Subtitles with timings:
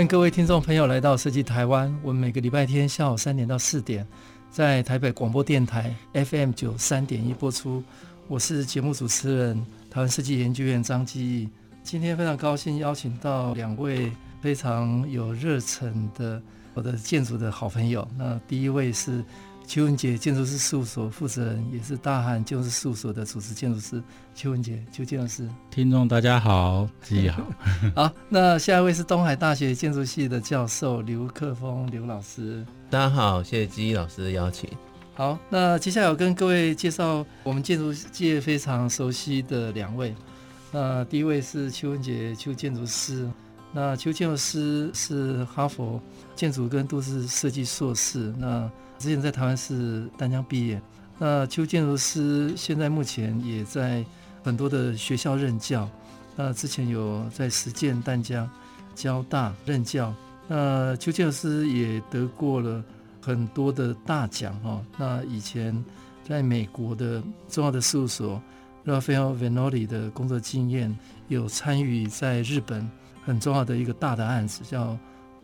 [0.00, 1.94] 欢迎各位听众朋友来到设计台湾。
[2.02, 4.06] 我们每个礼拜天下午三点到四点，
[4.50, 7.84] 在台北广播电台 FM 九三点一播出。
[8.26, 11.50] 我是节目主持人台湾设计研究院张基义。
[11.82, 16.40] 今天非常高兴邀请到两位非常有热忱的
[16.72, 18.08] 我的建筑的好朋友。
[18.16, 19.22] 那第一位是。
[19.70, 24.02] 邱文杰建筑师事务所负责人，也是大汉建筑师事务所的主持建筑师
[24.34, 25.48] 邱文杰，邱建筑师。
[25.70, 27.46] 听众大家好，自己好。
[27.94, 32.66] 好，那下一位是东海大学建筑系的教授刘克峰刘老师。
[32.90, 34.68] 大家好，谢谢基一老师的邀请。
[35.14, 40.12] 好，那接下来我跟各位介绍我们建筑界非常熟悉的两位。
[40.72, 43.30] 那第一位是邱文杰邱建筑师。
[43.72, 46.02] 那邱建筑师是哈佛
[46.34, 48.34] 建筑跟都市设计硕士。
[48.36, 48.68] 那
[49.00, 50.80] 之前在台湾是淡江毕业，
[51.18, 54.04] 那邱建筑师现在目前也在
[54.44, 55.88] 很多的学校任教，
[56.36, 58.48] 那之前有在实践淡江、
[58.94, 60.14] 交大任教，
[60.46, 62.84] 那邱建筑师也得过了
[63.22, 64.82] 很多的大奖哈。
[64.98, 65.82] 那以前
[66.22, 68.38] 在美国的重要的事务所
[68.84, 70.94] Rafael Vanoli 的工作经验，
[71.28, 72.86] 有参与在日本
[73.24, 74.94] 很重要的一个大的案子叫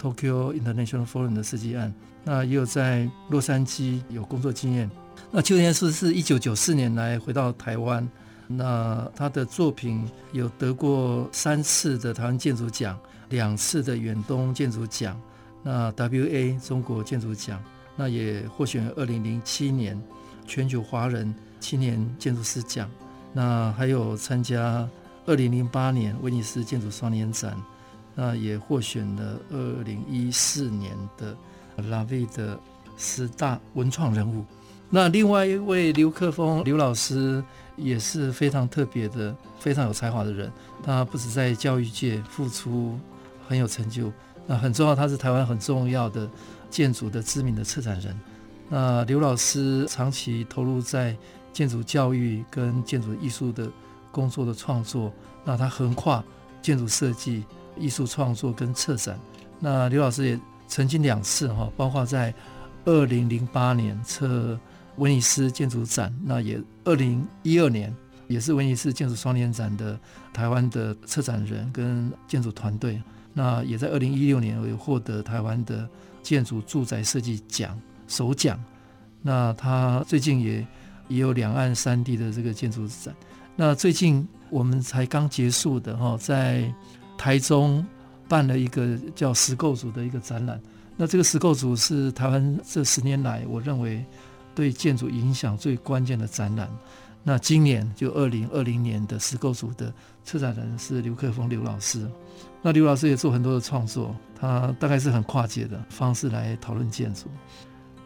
[0.01, 1.93] Tokyo International Forum 的设计案。
[2.25, 4.91] 那也有在洛杉矶有工作经验。
[5.31, 8.09] 那邱建筑师是一九九四年来回到台湾。
[8.49, 12.97] 那他的作品有得过三次的台湾建筑奖，
[13.31, 15.21] 两次的远东建筑奖，
[15.65, 17.61] 那 WA 中国建筑奖，
[17.97, 20.01] 那也获选二零零七年
[20.47, 22.89] 全球华人青年建筑师奖。
[23.33, 24.89] 那还有参加
[25.27, 27.61] 二零零八年威尼斯建筑双年展，
[28.17, 31.37] 那也获选了二零一四年的。
[31.91, 32.59] 拉维的
[32.97, 34.43] 十大文创人物，
[34.89, 37.45] 那另外一位刘克峰刘老师
[37.77, 40.51] 也是非常特别的、非常有才华的人。
[40.83, 42.99] 他不止在教育界付出
[43.47, 44.11] 很有成就，
[44.47, 46.27] 那很重要，他是台湾很重要的
[46.71, 48.19] 建筑的知名的策展人。
[48.71, 51.15] 那刘老师长期投入在
[51.53, 53.71] 建筑教育跟建筑艺术的
[54.11, 55.13] 工作的创作，
[55.45, 56.25] 那他横跨
[56.63, 57.45] 建筑设计、
[57.79, 59.19] 艺术创作跟策展。
[59.59, 60.41] 那刘老师也。
[60.69, 62.35] 曾经两次哈，包括在
[62.87, 64.59] 二零零八年策
[64.97, 67.95] 威尼斯建筑展，那也二零一二年
[68.27, 69.97] 也是威尼斯建筑双年展的
[70.33, 73.01] 台湾的策展人跟建筑团队，
[73.33, 75.89] 那也在二零一六年有获得台湾的
[76.21, 78.61] 建筑住宅设计奖首奖。
[79.23, 80.67] 那他最近也
[81.07, 83.15] 也有两岸三地的这个建筑展。
[83.55, 86.75] 那最近我们才刚结束的哈，在
[87.17, 87.85] 台中。
[88.29, 90.61] 办了一个叫“石构组”的一个展览，
[90.97, 94.05] 那这个“石构组”是台湾这十年来我认为
[94.53, 96.69] 对建筑影响最关键的展览。
[97.23, 99.95] 那今年就二零二零年的“石构组”的
[100.25, 102.05] 策展人是刘克峰刘老师。
[102.61, 107.27] 那刘老师也做很多的创作，他大概是很跨界的方式来讨论建筑。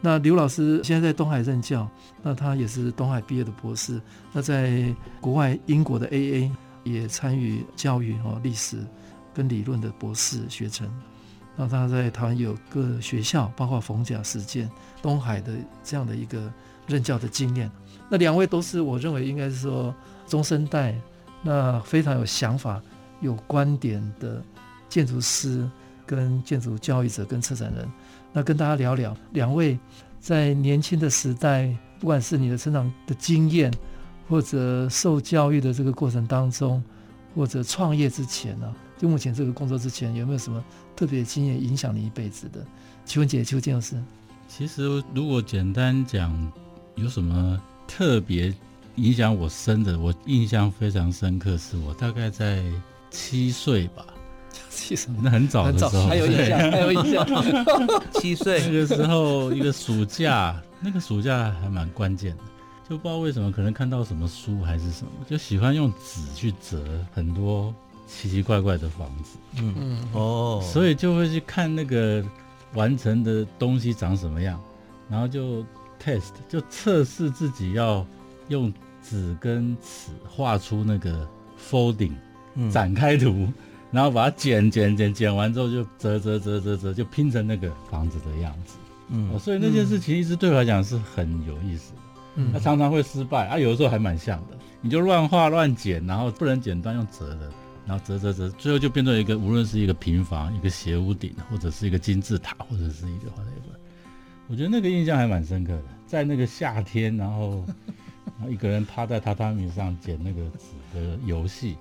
[0.02, 1.88] 那刘老师现在在东海任教，
[2.22, 3.98] 那他也是东海毕业的博士。
[4.34, 6.50] 那在国外英国的 AA
[6.84, 8.84] 也参与教育和历史。
[9.34, 10.88] 跟理论的博士学成，
[11.56, 14.70] 那他在台湾有各学校，包括逢甲实践、
[15.00, 15.52] 东海的
[15.82, 16.52] 这样的一个
[16.86, 17.70] 任教的经验。
[18.08, 19.94] 那两位都是我认为应该是说
[20.26, 20.94] 中生代，
[21.42, 22.82] 那非常有想法、
[23.20, 24.42] 有观点的
[24.88, 25.68] 建筑师
[26.04, 27.88] 跟建筑教育者跟策展人。
[28.32, 29.78] 那跟大家聊聊，两位
[30.18, 33.72] 在年轻的时代，不管是你的成长的经验，
[34.28, 36.82] 或者受教育的这个过程当中，
[37.34, 40.62] 或者创业之前呢、就目前这个工作之前，有没有什么
[40.94, 42.62] 特别经验影响你一辈子的？
[43.06, 43.98] 邱文杰、邱建老师。
[44.46, 46.52] 其实如果简单讲，
[46.96, 47.58] 有什么
[47.88, 48.54] 特别
[48.96, 52.62] 影响我深的，我印象非常深刻，是我大概在
[53.10, 54.04] 七岁吧。
[54.68, 57.26] 七岁，那很早的时候，还有印象，还有印象。
[58.20, 62.42] 七岁那个时候，一个暑假，那个暑假还蛮关键的，
[62.86, 67.74] 就不知道为什么，可能看到什么书还是什么，就喜欢用纸去折很多。
[68.10, 70.08] 奇奇怪怪的房子，嗯嗯。
[70.12, 72.24] 哦，所以就会去看那个
[72.74, 74.60] 完成的东西长什么样，
[75.08, 75.64] 然后就
[76.02, 78.04] test 就测试自己要
[78.48, 81.26] 用纸跟尺画出那个
[81.70, 82.12] folding、
[82.56, 83.48] 嗯、展开图，
[83.92, 88.76] 然后把它剪剪剪剪完之后就折折折折折，就拼成那个房子的样子。
[89.08, 91.92] 嗯，所以那件事情一直对我来讲是很有意思。
[91.92, 91.98] 的。
[92.36, 94.56] 嗯，它常常会失败啊，有的时候还蛮像的。
[94.80, 97.50] 你就乱画乱剪，然后不能剪断用折的，
[97.90, 103.26] 然后折折折，最后就变成一个无论是一个平房、一个斜屋顶，或者是一个金字塔，或者是一个。
[104.46, 107.64] 我觉得那个印象还蛮深刻的，在那个夏天，然后
[108.48, 111.76] 一个人趴在榻榻米上捡那个纸的游戏。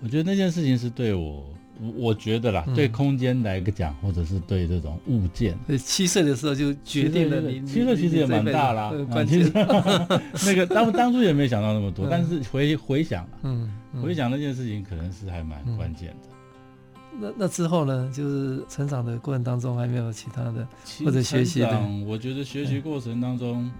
[0.00, 1.46] 我觉得那件事情是对我，
[1.80, 5.58] 我我觉得啦，嗯、对空间来讲，或者是对这种物件。
[5.78, 8.92] 七岁的时候就决定了你，七岁其实也蛮大啦。
[9.26, 9.50] 其实
[10.46, 16.28] 那个当当初也没想到那么多，嗯、但是回回想，嗯，嗯回想那件事情可能是还蛮关键的。
[17.12, 18.10] 嗯、那那之后呢？
[18.14, 20.66] 就是成长的过程当中还没有其他的
[21.04, 21.80] 或者学习的。
[22.06, 23.70] 我觉得学习过程当中。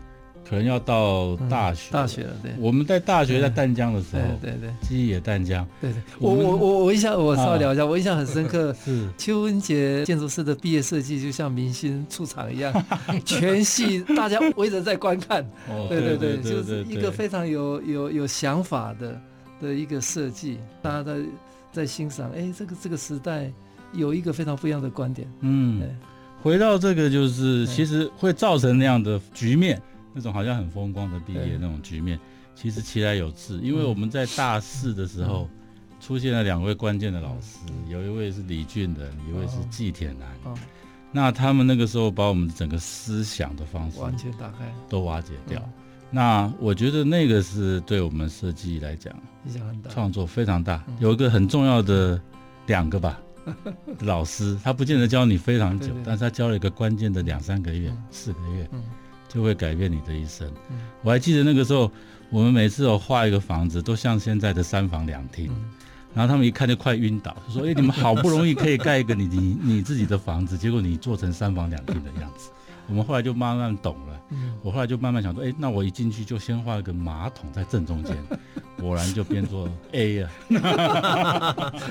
[0.49, 2.33] 可能要到大学，大学了。
[2.43, 5.67] 对，我们在大学在淡江的时候，对对，基野淡江。
[5.81, 8.75] 对对，我我我我印象，我稍微聊一下，我印象很深刻。
[8.85, 12.73] 是邱文杰建筑师的毕业设计，就像明星出场一样，
[13.25, 15.43] 全系大家围着在观看。
[15.69, 19.21] 哦对对对，就是一个非常有有有想法的
[19.63, 21.17] 的一个设计，大家在
[21.73, 22.31] 在欣赏。
[22.33, 23.51] 哎，这个这个时代
[23.93, 25.27] 有一个非常不一样的观点。
[25.41, 25.83] 嗯，
[26.43, 29.81] 回到这个，就是其实会造成那样的局面。
[30.15, 32.19] 那种好像很风光的毕业那种局面，
[32.55, 35.49] 其实其来有志，因为我们在大四的时候
[36.01, 37.59] 出现了两位关键的老师，
[37.89, 40.29] 有一位是李俊仁，一位是季铁男。
[41.11, 45.63] 那他们那个时候把我们整个思想的方式完全打开，都瓦解掉。
[46.11, 49.13] 那我觉得那个是对我们设计来讲
[49.47, 50.85] 影响很大，创作非常大。
[51.01, 52.21] 有一个很重要的
[52.67, 53.21] 两个吧
[54.01, 58.69] 老师，他不见得教你非常久，但是他教了一个关键的两三个月、四个月。
[59.35, 60.49] 就会改变你的一生。
[61.03, 61.91] 我还记得那个时候，
[62.31, 65.51] 我们每次有画一个房子，都像现在的三房两厅，
[66.15, 72.51] 然后他们一看就快晕倒，说：“哎，你们好不容易可以盖一个你你你自己的房子，结果你做成三房两厅的样子。”
[72.87, 74.21] 我们后来就慢慢懂了。
[74.63, 78.15] 我后来就慢慢想说：“哎，那我一进去就先画一个马桶在正中间，
[78.79, 80.31] 果然就变作 A 呀，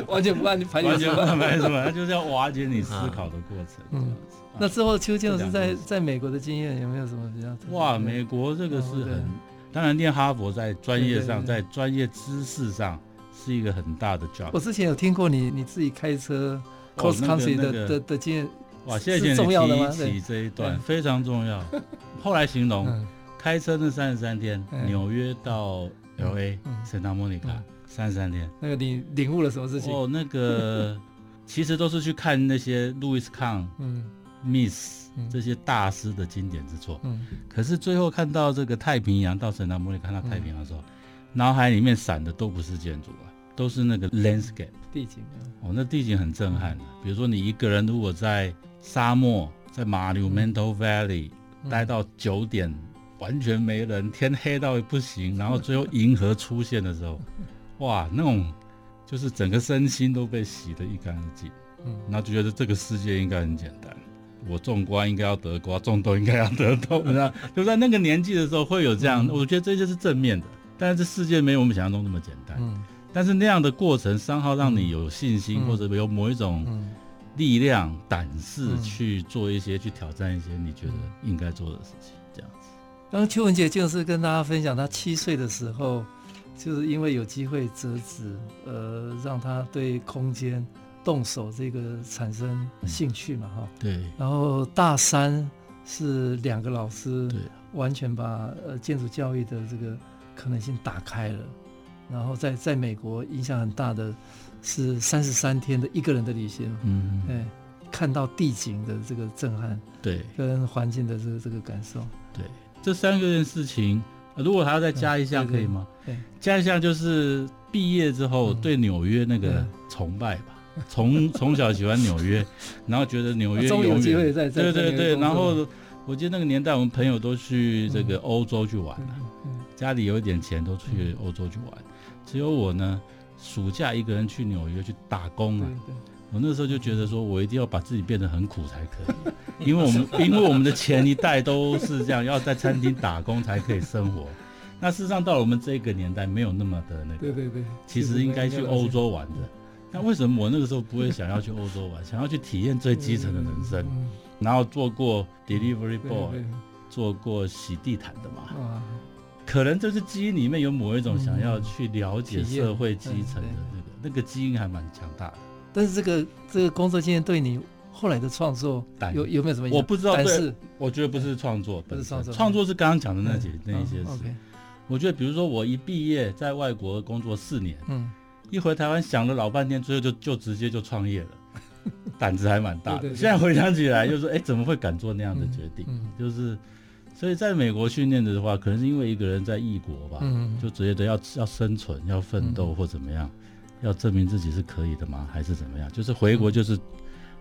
[0.07, 4.15] 完全不按你排，完全不按排什么， 他就是要瓦解你思考的过程。
[4.59, 7.55] 那之后，邱建筑师在在美国的经验有没有什么比较？
[7.71, 9.25] 哇，美国这个是很，
[9.71, 12.99] 当然念哈佛在专业上，在专业知识上
[13.33, 14.49] 是一个很大的 job。
[14.53, 16.61] 我之前有听过你你自己开车
[16.95, 18.47] cross country 的的的经验，
[18.85, 21.63] 哇，谢谢你提起这一段，非常重要。
[22.21, 23.05] 后来形容
[23.39, 25.89] 开车那三十三天，纽约到
[26.19, 27.57] LA Santa Monica
[27.87, 29.91] 三十三天，那个你领悟了什么事情？
[29.91, 30.95] 哦，那个
[31.47, 34.05] 其实都是去看那些 Louis Kahn，嗯。
[34.45, 40.83] Miss 这些大师的经典之作，嗯，可是最后看到这个太平洋，到神南摩尼看到太平洋的时候，
[41.33, 45.23] 脑海里面闪的都不是建筑啊，都是那个 landscape 地景
[45.61, 46.83] 哦，那地景很震撼的。
[47.03, 51.31] 比如说你一个人如果在沙漠，在 Monumental Valley
[51.69, 52.73] 待到九点，
[53.19, 57.19] 完全没人，天黑到不行， 然后最后银河出现的时候，
[57.77, 58.51] 哇，那种
[59.05, 61.51] 就是整个身心都被洗得一干二净，
[61.85, 63.95] 嗯，然后就觉得这个世界应该很简单。
[64.47, 67.33] 我种瓜应该要得瓜，种豆应该要得豆，你知道？
[67.55, 70.45] 就在那个年纪的时候会有这样，我觉得这就是正面的。
[70.77, 72.57] 但是这世界没有我们想象中那么简单。
[72.59, 72.83] 嗯。
[73.13, 76.65] 但是那样的过程，商号让你有信心，或者有某一种
[77.37, 82.67] 力量、胆识去做一些、去挑战一些你觉得应该做的事情，这样子。
[83.11, 86.03] 刚刚邱文杰就是跟大家分享，他七岁的时候，
[86.57, 88.35] 就是因为有机会折纸，
[88.65, 90.65] 呃，让他对空间。
[91.03, 94.03] 动手这个产生兴趣嘛，哈，对。
[94.17, 95.49] 然后大三
[95.85, 97.39] 是两个老师，对，
[97.73, 99.97] 完全把呃建筑教育的这个
[100.35, 101.39] 可能性打开了。
[102.11, 104.13] 然后在在美国影响很大的
[104.61, 107.45] 是三十三天的一个人的旅行，嗯，哎，
[107.91, 111.99] 看到地景的这个震撼，对，跟环境的这个这个感受，
[112.33, 112.45] 对。
[112.81, 114.03] 这三个件事情，
[114.35, 115.87] 如果还要再加一项可以吗？
[116.05, 120.52] 对，加一项就是毕业之后对纽约那个崇拜吧。
[120.89, 122.45] 从从小喜欢纽约，
[122.87, 125.67] 然后觉得纽约有机会在在对对对，然后
[126.05, 129.07] 我记得那个年代，我们朋友都去这个欧洲去玩了，
[129.75, 131.73] 家里有一点钱都去欧洲去玩，
[132.25, 133.01] 只有我呢，
[133.41, 135.67] 暑假一个人去纽约去打工啊。
[136.31, 139.13] 我那时候就觉得说，我一定要把自己变得很苦才可
[139.59, 144.25] 以， 因为我们因为我们的前一代都是这样，要在餐厅打工才可以生活。
[144.79, 149.33] 那事实上到了我们这个年代，没有那么的那个，对对对，其实应该去欧洲玩的。
[149.93, 153.85] 那为什么我那个时候不会想要去欧洲玩，想要去体验最基层的人生？
[154.39, 156.43] 然后做过 delivery boy，
[156.89, 158.81] 做过洗地毯的嘛？
[159.45, 165.33] 可能就是基因里面有某一种想要去了解社会基层的那个那个基因还蛮强大的。
[165.71, 167.59] 但是这个这个工作经验对你
[167.91, 168.83] 后来的创作
[169.13, 169.77] 有有没有什么影响？
[169.77, 170.53] 我不知道，但是？
[170.79, 174.33] 我觉得不是创作，不是创作，创作是刚刚讲的那些、嗯、那一些事。
[174.87, 178.09] 我觉得，比如说我一毕业在外国工作四年，嗯，
[178.53, 181.29] 一回台湾想了老半天，最后就就直接就创业了，
[182.19, 182.99] 胆子还蛮大的。
[182.99, 185.85] 对对对，现在回想起来，就是说，哎，怎么会敢做那样的决定？
[185.87, 186.57] 嗯嗯、就是。
[187.15, 193.29] 所以在美国训练的话，可能是因为一个人在异国吧，嗯、就觉得要要生存、要奋斗或怎么样，
[193.81, 195.27] 嗯、要证明自己是可以的吗？
[195.31, 195.89] 还是怎么样？
[195.91, 196.81] 就是回国，就是、嗯、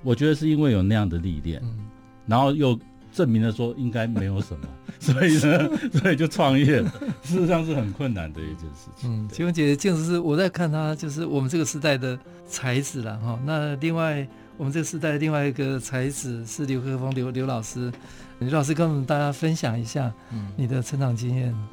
[0.03, 1.87] 我觉得是因为有那样的历练，嗯、
[2.27, 2.79] 然后又
[3.13, 4.67] 证明了说应该没有什么，
[4.99, 5.69] 所以呢，
[6.01, 6.91] 所以就创业了。
[7.23, 9.11] 事实上是很困难的一件事情。
[9.11, 13.39] 嗯，晴雯姐姐，就是我在看她，就是我们这个时代的才子了哈。
[13.45, 14.27] 那另外，
[14.57, 17.93] 我们这个时代的另外一个才子是刘克峰刘刘老师。
[18.39, 20.13] 刘老师跟我们大家分享一下
[20.57, 21.51] 你的成长经验。
[21.51, 21.69] 嗯、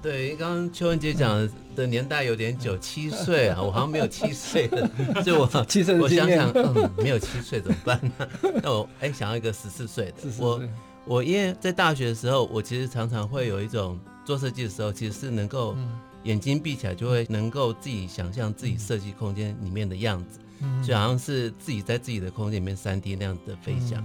[0.00, 4.88] 对，刚刚邱文姐讲的年代有点久，七岁啊，我好像没有七岁的，
[5.24, 8.28] 所以我 七岁我想想，嗯，没有七岁怎么办呢？
[8.62, 10.14] 那我哎，想要一个十四岁的。
[10.38, 10.62] 我
[11.04, 15.76] 我因为在大学的时候，我其实常常会有一种做设计的时候，其实是能够
[16.22, 20.38] 眼睛闭起来就会能够自己想象自己设计空间里面的样子，
[20.86, 24.02] 就好像是自己在自己的空间里面三 D 那样的飞翔。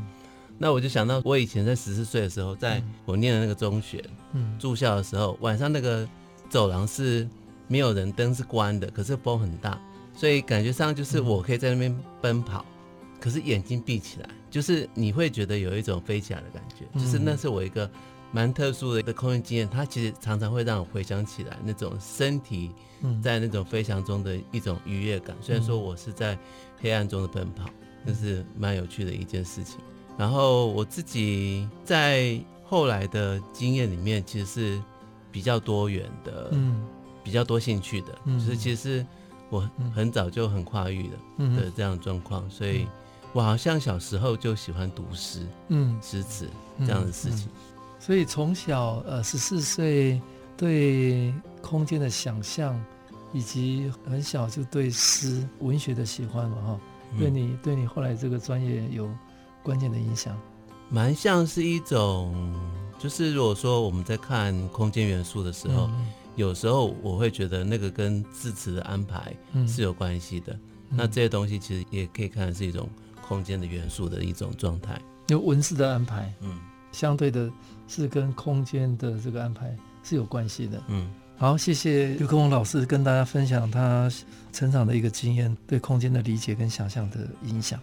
[0.64, 4.02] 那我就想到，我以前在十四岁的时候，在我念的那个中学，
[4.32, 6.08] 嗯，住校的时候，晚上那个
[6.50, 7.28] 走廊是
[7.68, 9.78] 没有人，灯是关的，可是风很大，
[10.16, 12.66] 所以感觉上就是我可以在那边奔跑，
[13.20, 17.92] 可是眼睛闭起来，就是你会觉得有一种飞起来的感觉，就是那是我一个
[18.32, 22.72] 蛮特殊的一个空间经验，它其实常常会让我回想起来那种身体
[23.22, 26.40] 在那种飞翔中的一种愉悦感，虽然说我是在
[26.80, 27.70] 黑暗中的奔跑，
[28.08, 29.78] 这是蛮有趣的一件事情。
[30.18, 34.82] 然后我自己在后来的经验里面，其实是
[35.32, 36.86] 比较多元的，嗯，
[37.24, 39.06] 比较多兴趣的，嗯，就是其实
[39.50, 42.88] 我很早就很跨域的，嗯，的这样状况，所以
[43.34, 46.48] 我好像小时候就喜欢读诗，嗯，诗词
[46.80, 47.50] 这样的事情，
[48.00, 50.22] 所以从小呃十四岁
[50.56, 52.80] 对空间的想象，
[53.34, 56.80] 以及很小就对诗文学的喜欢嘛，哈，
[57.20, 59.10] 对你对你后来这个专业有。
[59.64, 60.38] 关键的影响，
[60.90, 62.54] 蛮像是一种，
[63.00, 69.34] 就是如果说我们在看空间元素的时候，嗯、有时候我会觉得那个跟字词的安排
[69.68, 70.54] 是有关系的。
[70.90, 72.88] 嗯、那这些东西其实也可以看成是一种
[73.28, 75.02] 空间的元素的一种状态。
[75.30, 76.60] 有文字的安排，嗯，
[76.92, 77.50] 相对的
[77.88, 80.84] 是跟空间的这个安排是有关系的。
[80.90, 84.12] 嗯，好，谢谢刘克宏老师跟大家分享他
[84.52, 87.80] 成长的一个经验，对空间的理解跟想象的影响。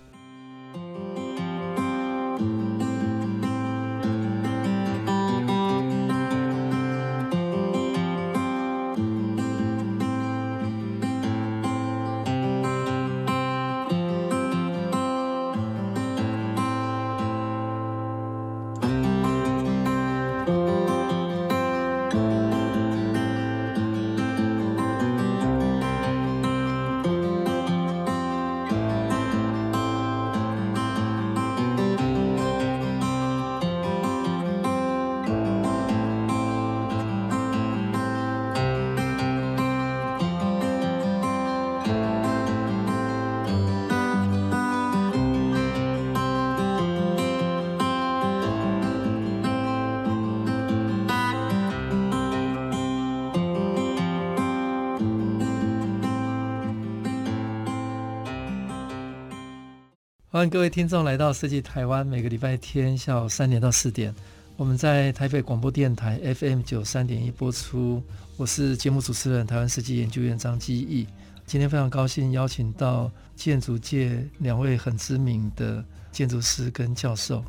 [60.40, 64.10] 欢迎各位听众来到设计台湾，每个礼拜天下午三点到四点，
[64.56, 68.02] 我们在台北广播电台 FM 九三点一播出。
[68.38, 71.06] 我是节目主持人台湾设计研究院张基义。
[71.44, 77.44] 今天非常高兴邀请到建筑界两位很知名的建筑师跟教授，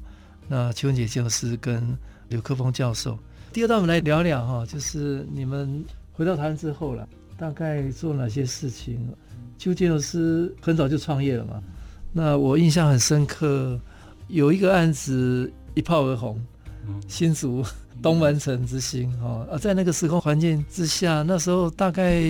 [0.50, 3.18] 那邱文杰建筑师跟刘克峰教授。
[3.54, 5.82] 第二段我们来聊聊哈，就是你们
[6.12, 7.08] 回到台湾之后了，
[7.38, 9.00] 大概做哪些事情？
[9.58, 11.64] 邱建筑师很早就创业了嘛？
[12.14, 13.80] 那我印象很深刻，
[14.28, 16.40] 有一个案子一炮而红，
[17.08, 17.64] 新竹
[18.02, 22.22] 东门城之星哦，啊在那个时空环境之下，那时候大概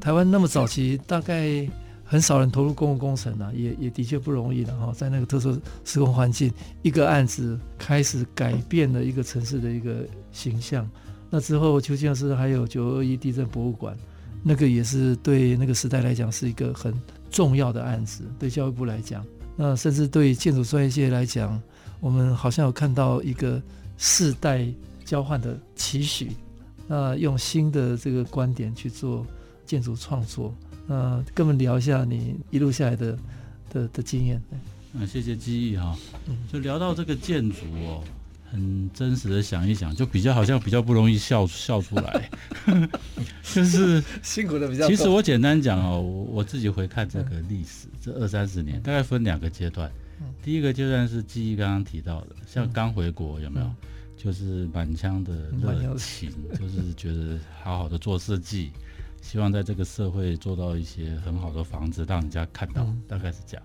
[0.00, 1.68] 台湾那么早期，大概
[2.04, 4.92] 很少人投入公共工程啊，也也的确不容易的哈。
[4.96, 10.88] 在那个特殊时空环境，一个案子开始改变了一个城市的一个形象。
[11.28, 13.94] 那之后，邱建筑师还有九二一地震博物馆，
[14.42, 16.94] 那个也是对那个时代来讲是一个很。
[17.30, 19.24] 重要的案子，对教育部来讲，
[19.56, 21.60] 那甚至对建筑专业界来讲，
[22.00, 23.60] 我们好像有看到一个
[23.96, 24.66] 世代
[25.04, 26.32] 交换的期许。
[26.86, 29.26] 那用新的这个观点去做
[29.66, 30.54] 建筑创作，
[30.86, 33.18] 那跟我们聊一下你一路下来的
[33.70, 34.42] 的的经验。
[34.94, 35.94] 嗯，谢谢记忆哈。
[36.50, 38.02] 就聊到这个建筑哦，
[38.50, 42.30] 很真实的想一想，就比较好像比较不容易笑笑出来，
[43.54, 44.86] 就是辛苦的比较。
[44.88, 49.90] 其实我简单讲哦，我我自己回看这个历史，这二三十年大概分两个阶段。
[50.42, 53.70] 第一个阶段是记忆刚刚提到的，像刚回国有没有？
[54.16, 56.28] 就是满腔的热情，
[56.58, 58.72] 就是觉得好好的做设计，
[59.22, 63.64] 希望在这个社会做到一些很好的房子，让人家看到，大概是这样。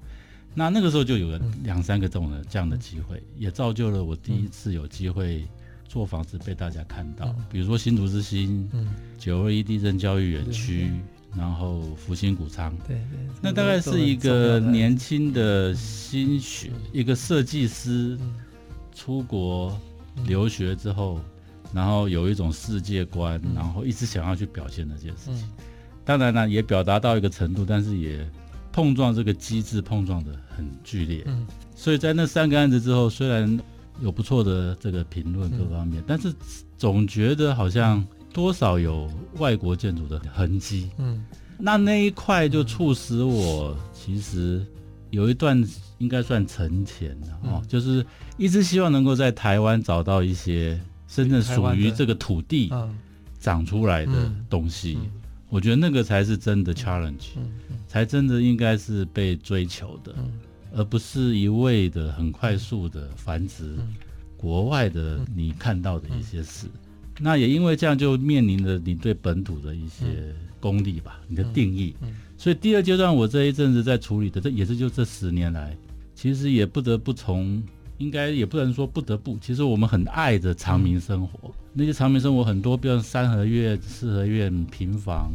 [0.53, 5.45] 那那个时候就有了两三个这种的这样的机会，也造就了我第一次有机会
[5.87, 8.69] 做房子被大家看到，比如说新竹之星，
[9.17, 10.91] 九二一地震教育园区，
[11.35, 18.17] 然后福星谷仓，对对，那大概是一个年轻的心血，一个设计师
[18.93, 19.77] 出国。
[20.27, 21.19] 留学之后，
[21.73, 25.49] 然后有一种世界观，然后一直想要去表现那件事情。
[26.05, 28.23] 当然呢，也表达到一个程度，但是也
[28.73, 31.25] 碰撞这个机制，碰撞的很剧烈。
[31.73, 33.57] 所以在那三个案子之后，虽然
[34.01, 36.33] 有不错的这个评论各方面，但是
[36.77, 40.89] 总觉得好像多少有外国建筑的痕迹。
[40.97, 41.23] 嗯，
[41.57, 44.65] 那那一块就促使我其实
[45.11, 45.63] 有一段。
[45.99, 50.77] 应该算沉潜的哦，嗯、就是一直希望能够在台湾找到一些
[51.07, 52.69] 真正属于这个土地
[53.39, 54.97] 长出来的东西。
[55.53, 57.27] 我觉得那个才是真的 challenge，、
[57.87, 60.31] 才真的应该是被追求的，嗯、
[60.75, 63.77] 而不是一味的很快速的繁殖
[64.35, 66.65] 国外的你看到的一些事。
[67.19, 71.93] 那也因为这样，就面临着你对本土的一些功力吧，你的定义。
[72.35, 75.77] 所以第二阶段，我这一阵子在处理的，这也是就这十年来。
[76.15, 77.61] 其实也不得不从，
[77.97, 79.37] 应该也不能说不得不。
[79.39, 85.31] 其实我们很爱着长民生活，嗯、那些长民生活很多，比如三合院、四合院、平房、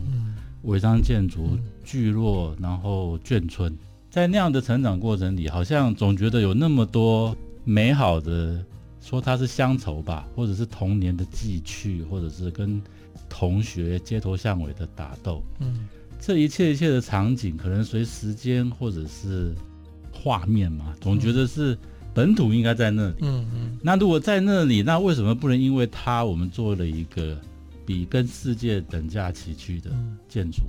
[0.62, 3.76] 违章、嗯、建筑、嗯、聚落，然后眷村，
[4.10, 8.64] 在那样的成长过程里，好像总觉得有那么多美好的，
[9.00, 12.82] 说它是乡愁吧，或者是童年的寄趣，或者是跟
[13.28, 15.42] 同学街头巷尾的打斗。
[15.60, 15.88] 嗯，
[16.20, 19.54] 这一切一切的场景，可能随时间或者是。
[20.20, 21.78] 画面嘛，总觉得是
[22.14, 23.14] 本土应该在那里。
[23.20, 23.78] 嗯嗯。
[23.82, 27.36] 那如果在那里，那为什么不能因为它，我们做了一个
[27.86, 29.90] 比跟世界等价齐驱的
[30.28, 30.62] 建筑？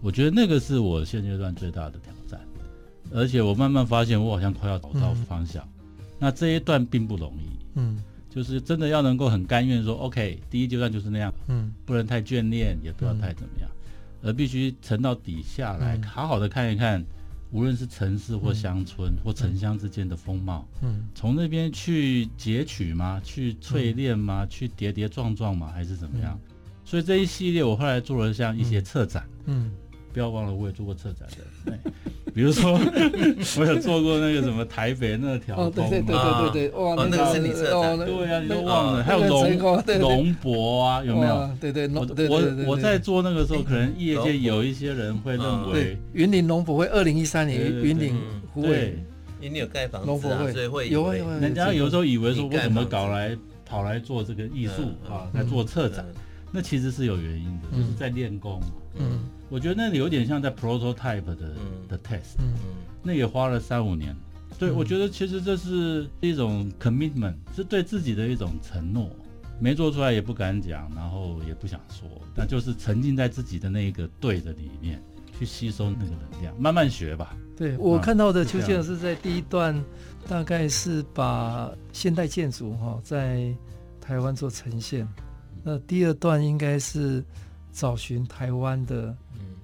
[0.00, 2.40] 我觉得那个是我现阶段最大的挑战。
[3.12, 5.66] 而且我慢慢发现，我好像快要找到方向。
[6.18, 7.46] 那这一段并不容易。
[7.74, 7.98] 嗯。
[8.28, 11.32] 就是真的要能够很甘愿说，OK，第一阶段就是那样。
[11.48, 11.72] 嗯。
[11.84, 13.70] 不能太眷恋，也不要太怎么样，
[14.22, 17.04] 而必须沉到底下来，好好的看一看。
[17.52, 23.20] 无论是城市或乡村或城乡之间的风貌，嗯，从那边去截取吗？
[23.22, 24.46] 去淬炼吗？
[24.46, 25.70] 去跌跌撞撞吗？
[25.72, 26.40] 还是怎么样？
[26.84, 29.70] 所以这一系列我后来做了像一些策展，嗯，
[30.12, 31.26] 不要忘了我也做过策展
[31.64, 31.72] 的，
[32.34, 32.72] 比如说
[33.58, 39.58] 我有做过那个什么台北那条通，对对对对对，哇，那个是你策展，对呀，你都忘了，还有龙
[40.00, 41.50] 龙博啊，有没有？
[41.60, 48.14] 对对，我我我在做那个时候，可能业界有一些人会认为云林龙博会二零一三年云林
[48.52, 48.96] 湖尾，
[49.40, 56.04] 因为有盖房子啊，所以会有人家有时候以为说我怎么搞来跑来做这个艺术啊，来做策展，
[56.50, 58.60] 那其实是有原因的，就是在练功。
[58.98, 59.20] 嗯。
[59.52, 62.54] 我觉得那里有点像在 prototype 的、嗯、的 test，嗯，
[63.02, 64.16] 那也花了三五年。
[64.58, 69.10] 对，嗯、我觉得其实这是一种 commitment，是对自己的一种承诺，
[69.60, 75.02] 没做出来也不敢讲，然后也不想说，那就是沉浸在自己的那一个对的里面，
[75.38, 77.36] 去吸收那个能量，慢慢学吧。
[77.54, 79.78] 对，我看到的邱先生是在第一段，
[80.26, 83.54] 大概是把现代建筑哈在
[84.00, 85.06] 台湾做呈现，
[85.62, 87.22] 那第二段应该是
[87.70, 89.14] 找寻台湾的。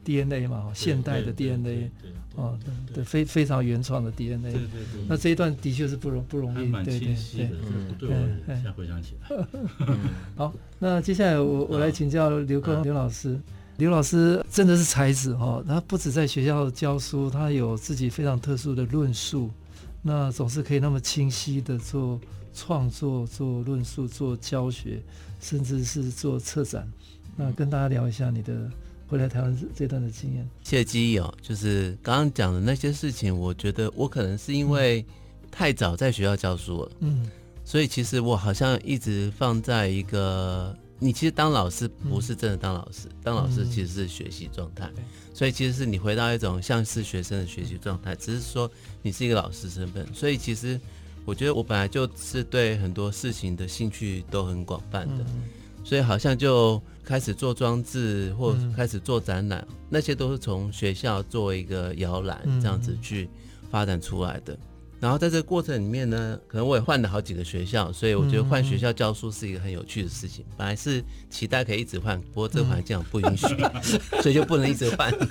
[0.08, 1.90] DNA 嘛，现代的 DNA，
[2.34, 2.58] 哦，
[2.94, 4.50] 对，非非常原创的 DNA。
[4.50, 5.04] 对对对。
[5.06, 7.50] 那这一段的确是不容不容易，对对对。
[7.50, 8.08] 嗯，对，
[8.46, 9.36] 现在回想起来。
[10.34, 13.38] 好，那接下来我我来请教刘克隆刘老师。
[13.76, 19.50] 刘老师真的是才子哈，他不止在学校教书，他有自己非常特殊的论述，
[20.00, 22.18] 那总是可以那么清晰的做
[22.54, 25.02] 创作、做论述、做教学，
[25.38, 26.90] 甚至是做策展。
[27.36, 28.70] 那跟大家聊一下你的。
[29.08, 35.02] 回来台湾这段的经验，谢谢记忆哦，就是刚刚讲的那些事情，我觉得我可能是因为
[35.50, 37.26] 太早在学校教书了，嗯，
[37.64, 50.78] 所以其实我好像一直放在一个，你其实当老师不是真的当老师，嗯、当老师其实是学习状态，嗯、所以其实是你回到一种像是学生的学习状态，只是说你是一个老师身份，所以其实
[51.24, 55.24] 我觉得我本来就是对很多事情的兴趣都很广泛的。
[55.28, 55.44] 嗯。
[55.84, 63.30] 所以好像就开始做装置，或开始做展览，嗯、那些都是从学校做一个摇篮这样子去
[63.70, 64.54] 发展出来的。
[65.00, 70.44] 然后在这个过程里面呢，可能我也换了好几个学校，所以我觉得换学校教书是一个很有趣的事情。
[70.54, 73.46] 本来是期待可以一直换，不过这个环境不允许，
[74.20, 75.10] 所以就不能一直换。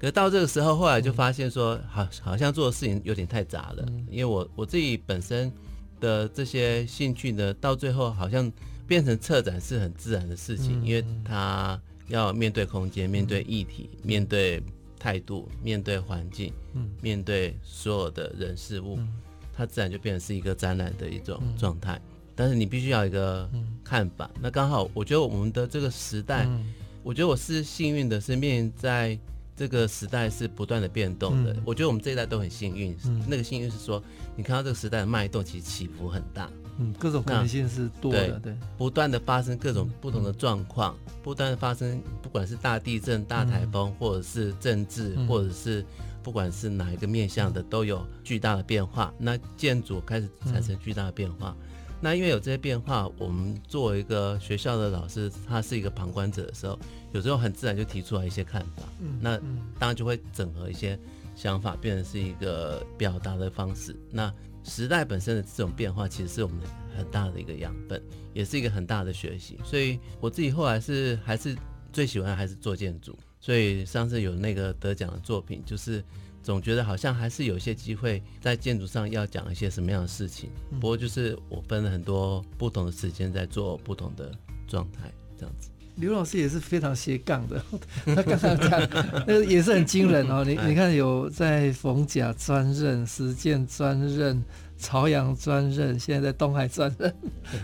[0.00, 3.86] 可是到这个时候，后来就发现说，好，好像做的事情有点太杂了。
[4.10, 5.52] 因为我我自己本身
[6.00, 8.50] 的这些兴趣呢，到最后好像
[8.86, 14.62] 变成策展是很自然的事情，因为他要面对空间，面对议题，面对。
[14.96, 19.06] 态度面对环境，嗯，面对所有的人事物，嗯，
[19.52, 22.00] 它自然就变成是一个展览的一种状态。
[22.06, 23.46] 嗯，但是你必须要一个
[23.84, 24.30] 看法。
[24.36, 29.18] 嗯，那刚好，我觉得我们的这个时代，嗯，我觉得我是幸运的，是面在
[29.54, 31.52] 这个时代是不断的变动的。
[31.52, 34.02] 嗯，我觉得我们这一代都很幸运，嗯，那个幸运是说，
[34.34, 36.50] 你看到这个时代的脉动其实起伏很大。
[36.78, 45.84] 嗯，各种可能性是多的，对，对，不断的发生各种不同的状况，嗯、不断的发生，不管是大地震、大台风，嗯、或者是政治，嗯、或者是
[46.22, 49.12] 不管是哪一个面向的，都有巨大的变化。
[49.18, 51.66] 那建筑开始产生巨大的变化，嗯、
[52.00, 56.78] 那因为有这些变化，我们作为一个学校的老师，他是一个旁观者的时候，
[57.12, 59.36] 有时候很自然就提出来一些看法，嗯、那
[59.78, 60.98] 当然就会整合一些
[61.36, 63.94] 想法，变成是一个表达的方式。
[64.10, 64.32] 那
[64.64, 66.58] 时代本身的这种变化，其实是我们
[66.96, 69.58] 很大的一个养分，也是一个很大的学习。
[69.62, 71.54] 所以我自己后来是还是
[71.92, 73.16] 最喜欢还是做建筑。
[73.40, 76.02] 所以上次有那个得奖的作品，就是
[76.42, 80.50] 总觉得好像还是有一些机会在建筑上要讲一些什么样的事情。
[80.80, 84.32] 不过就是我分了很多不同的时间在做不同的
[84.66, 85.70] 状态，这样子。
[85.96, 87.62] 刘老师也是非常斜杠的，
[88.06, 88.80] 他刚刚讲
[89.26, 90.44] 那个也是很惊人哦。
[90.44, 94.42] 你你看有在逢甲专任、实践专任、
[94.76, 97.14] 朝阳专任，现在在东海专任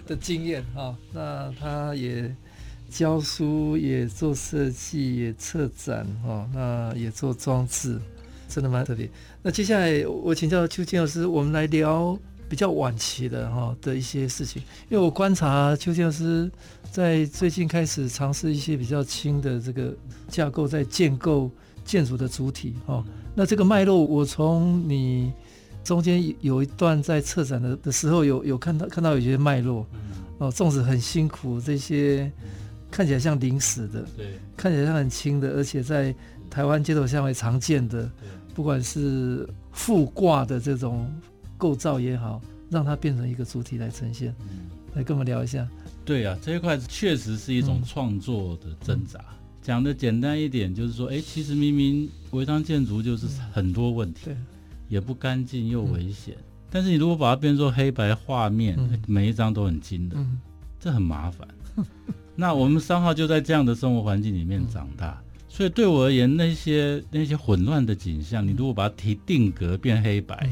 [0.07, 0.97] 的经验哈。
[1.13, 2.33] 那他也
[2.89, 6.49] 教书，也做设计，也策展哈。
[6.55, 8.01] 那也做装置，
[8.49, 9.11] 真的蛮特别。
[9.43, 12.19] 那接下来我请教邱建老师，我们来聊。
[12.49, 16.51] 比较晚期的哈的一些事情，因为我观察邱建老师
[16.91, 19.95] 在最近开始尝试一些比较轻的这个
[20.29, 21.51] 架构，在建构
[21.85, 23.05] 建筑的主体哦。
[23.35, 25.33] 那这个脉络，我从你
[25.85, 29.87] 中间有一段在策展的的时候有有看到看到有些脉络
[30.39, 32.31] 哦，粽子很辛苦，这些
[32.91, 36.15] 看起来像临时的，对，看起来像很轻的，而且在
[36.51, 38.11] 台湾街头巷尾常见的，
[38.55, 41.11] 不管是复挂的这种。
[41.61, 44.35] 构造也好，让它变成一个主体来呈现。
[44.41, 44.61] 嗯，
[44.95, 45.69] 来跟我们聊一下。
[46.11, 49.25] 对啊，这一块确实是一种创作的挣扎。
[49.63, 54.37] 讲的、嗯、简单一点，就是说，哎，其实明明违章建筑就是很多问题，嗯，
[54.89, 56.35] 也不干净又危险。
[56.37, 60.41] 嗯、但是你如果把它变作黑白画面，嗯、每一张都很精的，嗯、
[60.81, 61.47] 这很麻烦。
[61.77, 61.85] 嗯、
[62.35, 70.51] 那我们三号就在这样的生活环境里面长大，嗯、所以对我而言，那些那些混乱的景象，你如果把它提定格变黑白。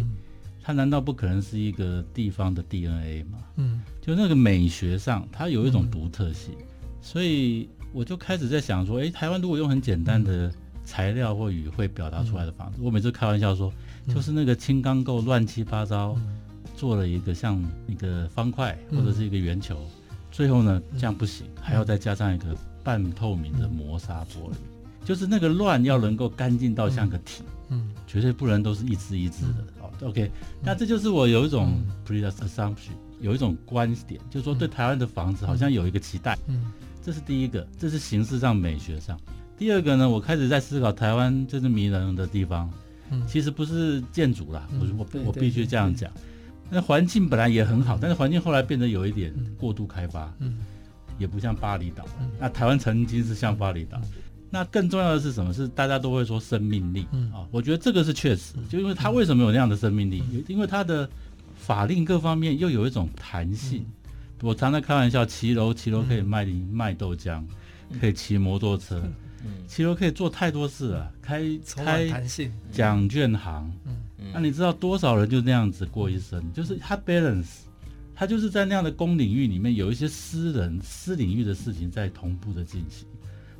[0.68, 3.38] 嗯它难道不可能是一个地方的 DNA 吗？
[3.56, 6.66] 嗯，就那个美学上，它有一种独特性，嗯、
[7.00, 10.52] 所以我就开始在想说，诶，台湾如果用很简单的
[10.84, 13.72] 材料或语汇表达出来的房子，嗯、我每次开玩笑说，
[14.14, 16.36] 就是那个轻钢构乱七八糟，嗯、
[16.76, 19.74] 做了一个像一个方块或者是一个圆球，
[20.10, 22.54] 嗯、最后呢，这样不行，还要再加上一个
[22.84, 29.64] 半透明的磨砂玻璃，嗯、就是那个乱要能够干净到像个体，嗯，绝对不能都是一只一只的。
[30.00, 30.08] 嗯。
[30.08, 30.30] OK，
[30.62, 36.38] 那这就是我有一种 preassumption，有一种观点，就是说对台湾的房子好像有一个期待。
[36.46, 36.70] 嗯，
[37.02, 39.18] 这是第一个，这是形式上美学上。
[39.56, 42.70] 第二个呢，我开始在思考台湾真正迷人的地方，
[43.26, 46.10] 其实不是建筑啦，我我我必须这样讲。
[46.70, 50.58] 那环境本来也很好，但是环境后来变得有一点过度开发，嗯，
[51.18, 52.04] 也不像巴厘岛。
[52.38, 54.00] 那台湾曾经是像巴厘岛。
[54.50, 55.52] 那更重要的是什么？
[55.52, 60.22] 是大家都会说生命力啊、嗯哦，我觉得这个是确实，就因为他为什么有那样的生命力？
[60.32, 61.08] 嗯、因为他的
[61.56, 63.80] 法令各方面又有一种弹性。
[63.80, 67.42] 嗯、我常常开玩笑，骑楼骑楼可以卖卖豆浆，
[67.90, 69.02] 嗯、可以骑摩托车，
[69.66, 71.42] 骑楼、嗯、可以做太多事了，开
[71.76, 73.70] 开弹性奖券行。
[74.32, 76.52] 那、你知道多少人就那样子过一生？
[76.52, 77.60] 就是他 balance，
[78.14, 83.07] 他就是在那样的公领域里面有一些私人私领域的事情在同步的进行。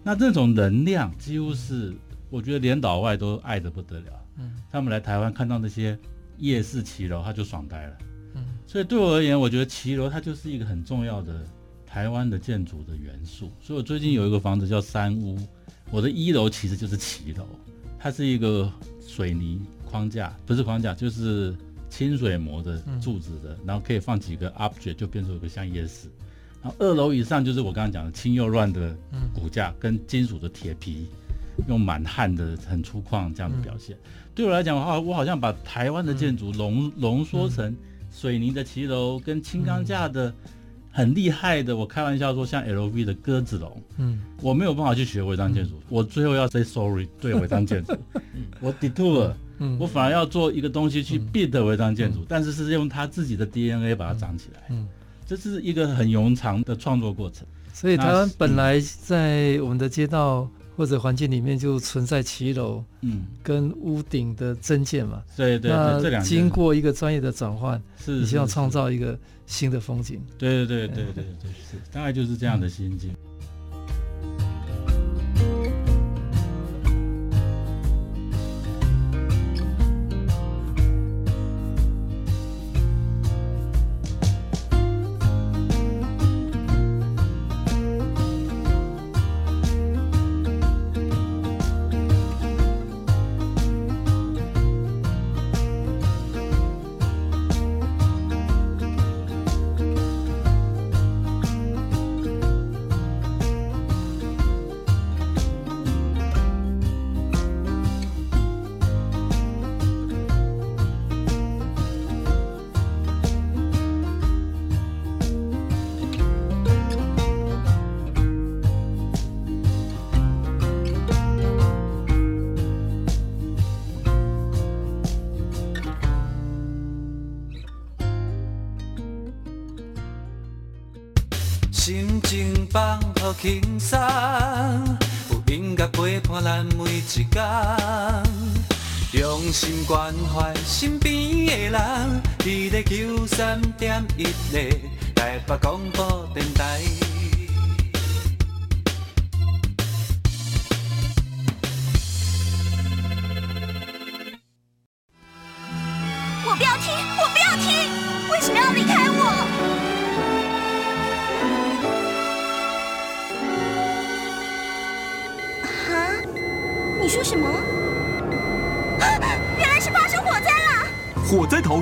[0.09, 1.95] 那这种能量几乎是，
[2.31, 4.25] 我觉得连岛外都爱得不得了。
[4.39, 5.99] 嗯，他们来台湾看到那些
[6.39, 7.99] 夜市骑楼，他就爽呆了。
[8.35, 11.45] 嗯，所以对我而言，我觉得骑楼它就是一个很重要的
[11.85, 13.53] 台湾的建筑的元素。
[13.61, 15.39] 所以我最近有一个房子叫三屋，
[15.91, 17.47] 我的一楼其实就是骑楼，
[17.99, 18.73] 它是一个
[19.07, 21.55] 水泥框架，不是框架，就是
[21.91, 26.09] 清水模的柱子的，然后可以放几个 object，就变成一个像夜市。
[26.69, 28.95] 然后二楼以上就是我刚刚讲的轻又乱的
[29.33, 31.07] 骨架跟金属的铁皮，
[31.67, 33.97] 用满汉的很粗犷这样的表现。
[33.97, 37.75] 嗯、对我来讲的话，我好像把台湾的建筑浓浓缩成
[38.13, 40.31] 水泥的骑楼跟轻钢架的
[40.91, 41.75] 很厉害的。
[41.75, 47.97] 我开玩笑说，像 LV 的鸽子笼，嗯，我没有办法去学违章建筑，嗯、我最后要 say sorry 对违章建筑，
[48.61, 49.33] 我 detour，
[49.79, 54.87] 我反而要做一个东西去 beat 违章建筑，但是是用他自己的 DNA 把它长起来，嗯，
[55.29, 57.47] 这是一个很冗长的创作过程。
[57.75, 65.23] 所以台湾本来在我们的街道或者环境里面就存在骑楼，嗯，跟屋顶的增建嘛。
[65.37, 70.21] 对对对，这两经过一个专业的转换，是你希望创造一个新的风景。
[70.39, 73.15] 对对对对对对，是大概就是这样的心境。
[133.41, 133.97] 轻松，
[135.31, 137.31] 有音乐陪伴咱每一天，
[139.13, 142.23] 用心关怀身边的人。
[142.45, 144.77] 你的九三点一的
[145.15, 146.81] 台北广播电台。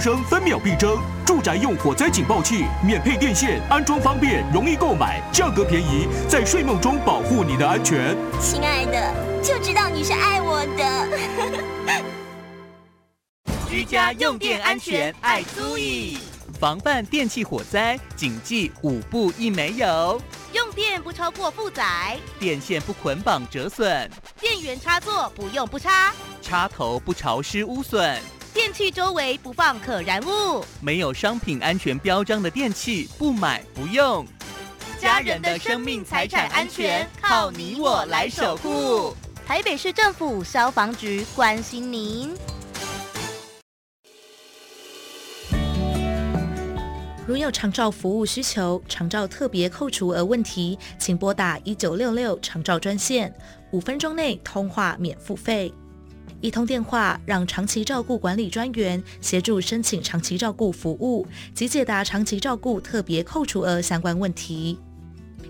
[0.06, 8.16] 生分秒必争，住宅用火灾警报器，免配电线，安装方便，容易购买，价格便宜，在睡梦中保护你的安全。
[8.40, 11.08] 亲爱的，就知道你是爱我的。
[13.68, 16.18] 居家用电安全爱租意，
[16.60, 20.22] 防范电器火灾，谨记五步一没有。
[20.52, 28.16] 用电不超过负载，电线不捆绑折损，电源插座不用不插，插头不潮湿污损，
[28.56, 34.26] 电器周围不放可燃物，没有商品安全标章的电器不买不用。
[34.98, 39.14] 家人的生命财产安全靠你我来守护。
[39.44, 42.34] 台北市政府消防局关心您。
[47.26, 53.30] 如有长照服务需求、长照特别扣除额问题，请拨打一九六六长照专线，
[53.72, 55.70] 五分钟内通话免付费。
[56.46, 64.78] 一通电话，让长期照顾管理专员协助申请长期照顾服务及解答长期照顾特别扣除额相关问题。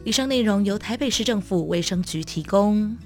[0.04, 2.96] 以上内容由台北市政府卫生局提供。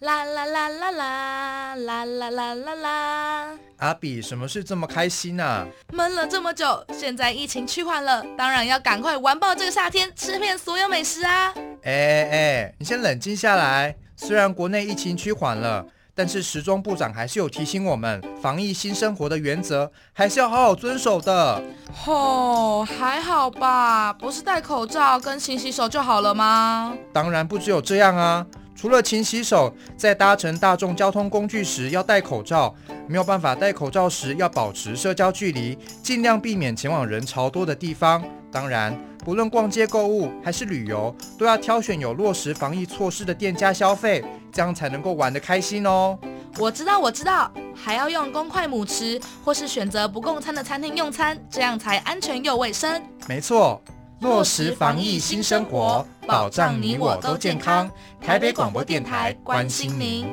[0.00, 3.48] 啦啦啦啦啦啦啦啦啦啦！
[3.78, 5.66] 阿比，什么事这么开心啊？
[5.92, 11.52] 闷了这么久，现在疫情趋缓了，当然要赶快玩爆这个夏天，吃遍所有美食啊！
[11.82, 13.96] 哎哎哎，你先冷静下来。
[14.14, 15.84] 虽然国内疫情趋缓了，
[16.14, 21.60] 但是时钟部长还是有提醒我们，防疫新生活的原则还是要好好遵守的。
[21.92, 24.12] 吼，还好吧？
[24.12, 26.94] 不是戴口罩跟勤洗手就好了吗？
[27.12, 28.46] 当然不只有这样啊。
[28.78, 32.72] 除了勤洗手，在搭乘大众交通工具时要戴口罩，
[33.08, 38.22] 没有办法戴口罩时要保持社交距离，尽量避免前往人潮多的地方。
[38.52, 46.16] 当然，不论逛街购物还是旅游，都要挑选有落实防疫措施的店家消费，这样才能够玩得开心哦。
[46.56, 53.02] 我知道，我知道，还要用公筷母匙，或是选择不供餐的餐厅用餐，这样才安全又卫生。
[53.26, 53.82] 没错。
[54.20, 57.88] 落实防疫新生活，保障你我都健康。
[58.20, 60.26] 台北广播电台关心您。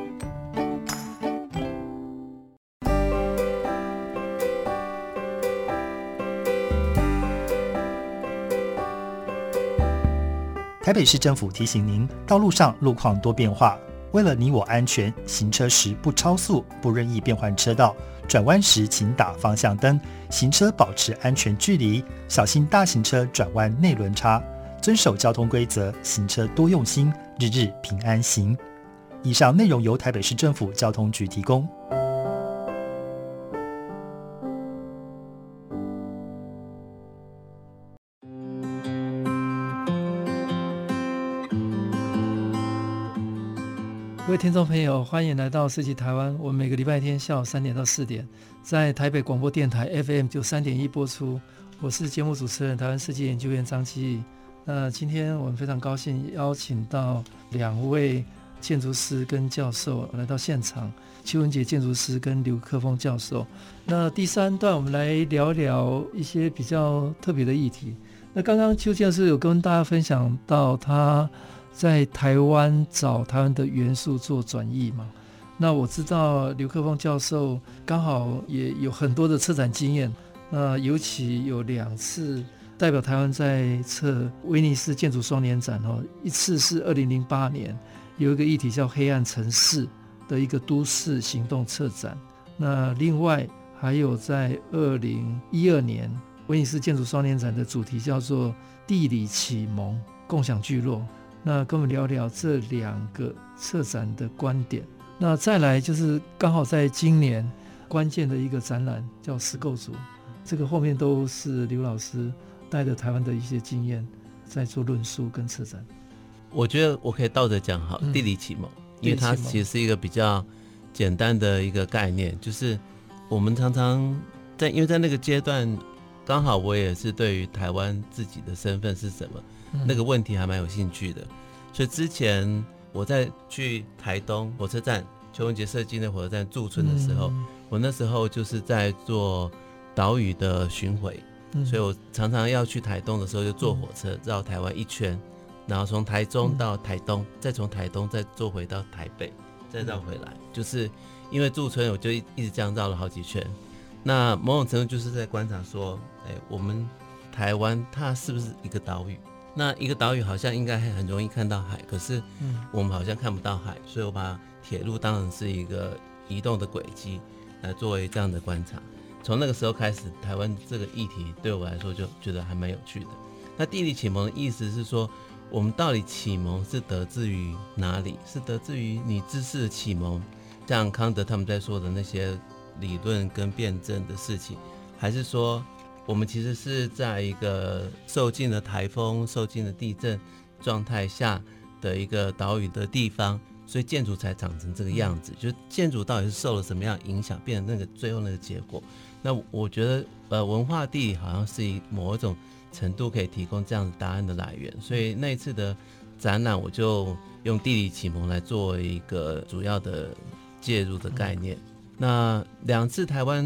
[10.81, 13.77] 台北市政府提醒您：道路上路况多变化，
[14.15, 17.93] 为了你我安全，行车时不超速，不任意变换车道。
[18.29, 19.99] 转弯时请打方向灯，
[20.29, 24.41] 行车保持安全距离，小心大型车转弯内轮差。
[24.81, 28.57] 遵守交通规则，行车多用心，日日平安行。
[29.21, 31.67] 以上内容由台北市政府交通局提供。
[44.35, 46.37] 位听众朋友，欢迎来到设计台湾。
[46.41, 48.27] 我们每个礼拜天下午三点到四点，
[48.61, 51.39] 在台北广播电台 FM 九三点一播出。
[51.79, 54.21] 我是节目主持人，台湾设计研究院张基。
[54.65, 58.25] 那今天我们非常高兴邀请到两位
[58.59, 60.91] 建筑师跟教授来到现场，
[61.23, 63.47] 邱文杰建筑师跟刘克峰教授。
[63.85, 67.95] 那第三段我们来聊聊一些比较特别的议题。
[68.33, 71.29] 那刚刚邱教授有跟大家分享到他。
[71.75, 75.05] 在台湾找台湾的元素做转译嘛？
[75.57, 80.13] 那我知道刘克峰教授刚好也有很多的策展经验，
[80.49, 82.41] 那尤其有两次
[82.77, 87.77] 代表台湾在策威尼斯建筑双年展哦，一次是二零零八年
[88.17, 89.85] 有一个议题叫“黑暗城市”
[90.29, 92.17] 的一个都市行动策展，
[92.55, 93.45] 那另外
[93.77, 96.09] 还有在二零一二年
[96.47, 98.55] 威尼斯建筑双年展的主题叫做
[98.87, 101.05] “地理启蒙共享聚落”。
[101.47, 104.83] 那跟我们聊聊这两个策展的观点。
[105.19, 107.47] 那再来就是刚好在今年
[107.87, 109.91] 关键的一个展览叫“石构筑”，
[110.43, 112.33] 这个后面都是刘老师
[112.67, 114.05] 带着台湾的一些经验
[114.43, 115.85] 在做论述跟策展。
[116.51, 120.43] 我觉得我可以倒着讲好，地理启蒙，嗯、因为它其实是一个比较
[120.91, 122.77] 简单的一个概念，就是
[123.29, 124.19] 我们常常
[124.57, 125.77] 在因为在那个阶段，
[126.25, 129.43] 刚好我也是对于台湾自己的身份是什么。
[129.85, 131.21] 那个问题还蛮有兴趣的，
[131.73, 137.31] 所以之前我在去台东火车站邱文杰设计那火车站驻村的时候，
[137.69, 139.51] 我那时候就是在做
[139.93, 141.21] 岛屿的巡回，
[141.65, 145.19] 所以我常常要去台东的时候就坐火车绕台湾一圈，
[145.67, 149.33] 然后从台中到台东，再从台东再坐回到台北，
[149.69, 150.89] 再绕回来，就是
[151.31, 153.45] 因为驻村我就一一直这样绕了好几圈，
[154.03, 156.87] 那某种程度就是在观察说，哎，我们
[157.31, 159.17] 台湾它是不是一个岛屿？
[159.57, 162.21] 那一个岛屿好像应该很容易看到海，可是
[162.73, 167.21] 我们好像看不到海，所以我把铁路当成是一个移动的轨迹
[167.61, 168.81] 来作为这样的观察。
[169.23, 173.07] 从那个时候开始，台湾这个议题对我来说就觉得还蛮有趣的。
[173.55, 175.09] 那地理启蒙的意思是说，
[175.49, 178.19] 我们到底启蒙是得自于哪里？
[178.25, 180.21] 是得自于你知识的启蒙，
[180.67, 182.37] 像康德他们在说的那些
[182.81, 184.57] 理论跟辩证的事情，
[184.97, 185.63] 还是说？
[186.05, 190.19] 我们其实是在一个受尽了台风、受尽了地震
[190.61, 191.41] 状态下
[191.81, 195.33] 的一个岛屿的地方，所以建筑才长成这个样子。
[195.39, 198.81] 就建筑到底是受了什么样影响，变成那个最后那个结果？
[199.21, 202.35] 那我觉得，呃，文化地理好像是以某一种
[202.71, 204.71] 程度可以提供这样的答案的来源。
[204.79, 205.75] 所以那一次的
[206.19, 210.09] 展览，我就用地理启蒙来作为一个主要的
[210.61, 211.57] 介入的概念。
[211.97, 213.43] 那两次台湾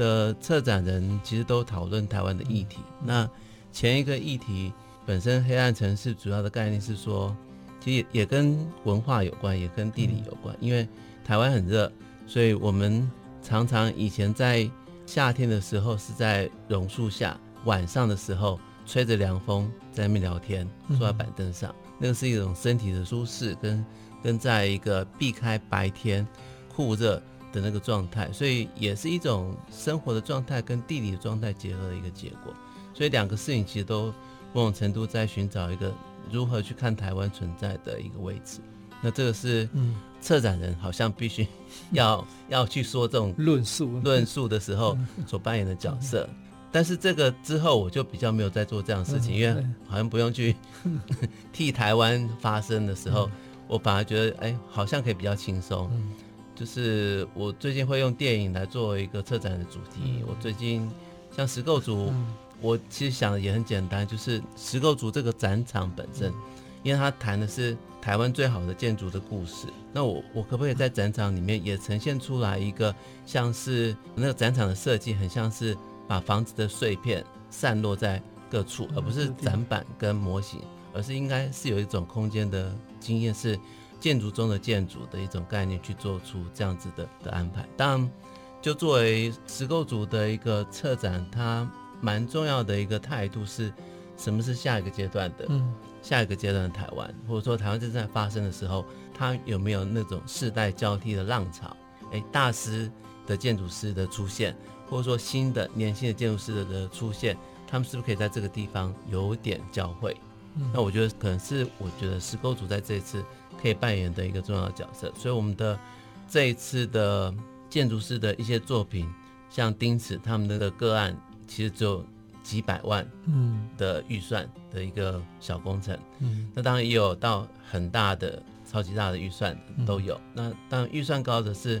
[0.00, 2.78] 的策展人其实都讨论台湾的议题。
[3.04, 3.28] 那
[3.70, 4.72] 前一个议题
[5.04, 7.36] 本身，黑暗城市主要的概念是说，
[7.80, 10.56] 其实也也跟文化有关，也跟地理有关。
[10.58, 10.88] 因为
[11.22, 11.92] 台湾很热，
[12.26, 13.10] 所以我们
[13.42, 14.66] 常常以前在
[15.04, 23.84] 夏天的时候是在榕树下，晚上的时候吹着凉风在那边聊天，坐在板凳上，那个是一种身体的舒适，跟
[24.22, 26.26] 跟在一个避开白天
[26.74, 27.22] 酷热。
[27.52, 32.52] 的那个状态，所以也是一种生活的状态跟地理的状态结合的一个结果。
[32.94, 34.12] 所以两个事情其实都
[34.52, 35.92] 某种程度在寻找一个
[36.30, 38.60] 如何去看台湾存在的一个位置。
[39.00, 39.68] 那这个是
[40.20, 41.46] 策展人好像必须
[41.92, 46.28] 要、嗯、要去说这种论述论述的时候所扮演的角色。
[46.72, 50.54] 但是这个之后我就比较没有在做这样的事情，因为好像不用去
[51.52, 53.30] 替台湾发声的时候，
[53.66, 55.90] 我反而觉得哎，好像可以比较轻松。
[56.60, 60.22] 就是我最近会用电影来作为一个策展的主题。
[60.28, 60.86] 我最近
[61.34, 62.12] 像石构筑，
[62.60, 66.30] 我其实想的也很简单，就是石构组这个展场本身，
[66.82, 69.68] 因为它谈的是台湾最好的建筑的故事。
[69.90, 72.94] 那我我可不可以在展场里面也呈现出来一个，
[73.24, 75.74] 像是那个展场的设计，很像是
[76.06, 80.60] 把房子的碎片散落在各处，而不是展板跟模型，
[80.92, 83.58] 而是应该是有一种空间的经验是。
[84.00, 87.68] 建筑中的建筑的一种概念，去做出这样子的的安排。
[87.76, 88.10] 当然，
[88.62, 91.70] 就作为石构组的一个策展，它
[92.00, 93.72] 蛮重要的一个态度是，
[94.16, 95.44] 什么是下一个阶段的？
[95.48, 95.72] 嗯，
[96.02, 98.84] 下一个阶段的台湾，或者说台湾正在发生的时候，
[99.14, 101.76] 它有没有那种世代交替的浪潮？
[102.12, 102.90] 哎，大师
[103.26, 104.56] 的建筑师的出现，
[104.88, 107.36] 或者说新的年轻的建筑师的的出现，
[107.66, 110.16] 他们是不是可以在这个地方有点交汇？
[110.56, 113.24] 嗯、那我觉得可能是我觉得石构组在这一次
[113.60, 115.12] 可以扮演的一个重要角色。
[115.16, 115.78] 所以我们的
[116.28, 117.34] 这一次的
[117.68, 119.08] 建筑师的一些作品，
[119.48, 122.04] 像丁子他们的个案，其实只有
[122.42, 125.98] 几百万嗯的预算的一个小工程。
[126.18, 130.14] 嗯，那当然也有到很大的、超级大的预算都有。
[130.14, 131.80] 嗯、那当然预算高的是。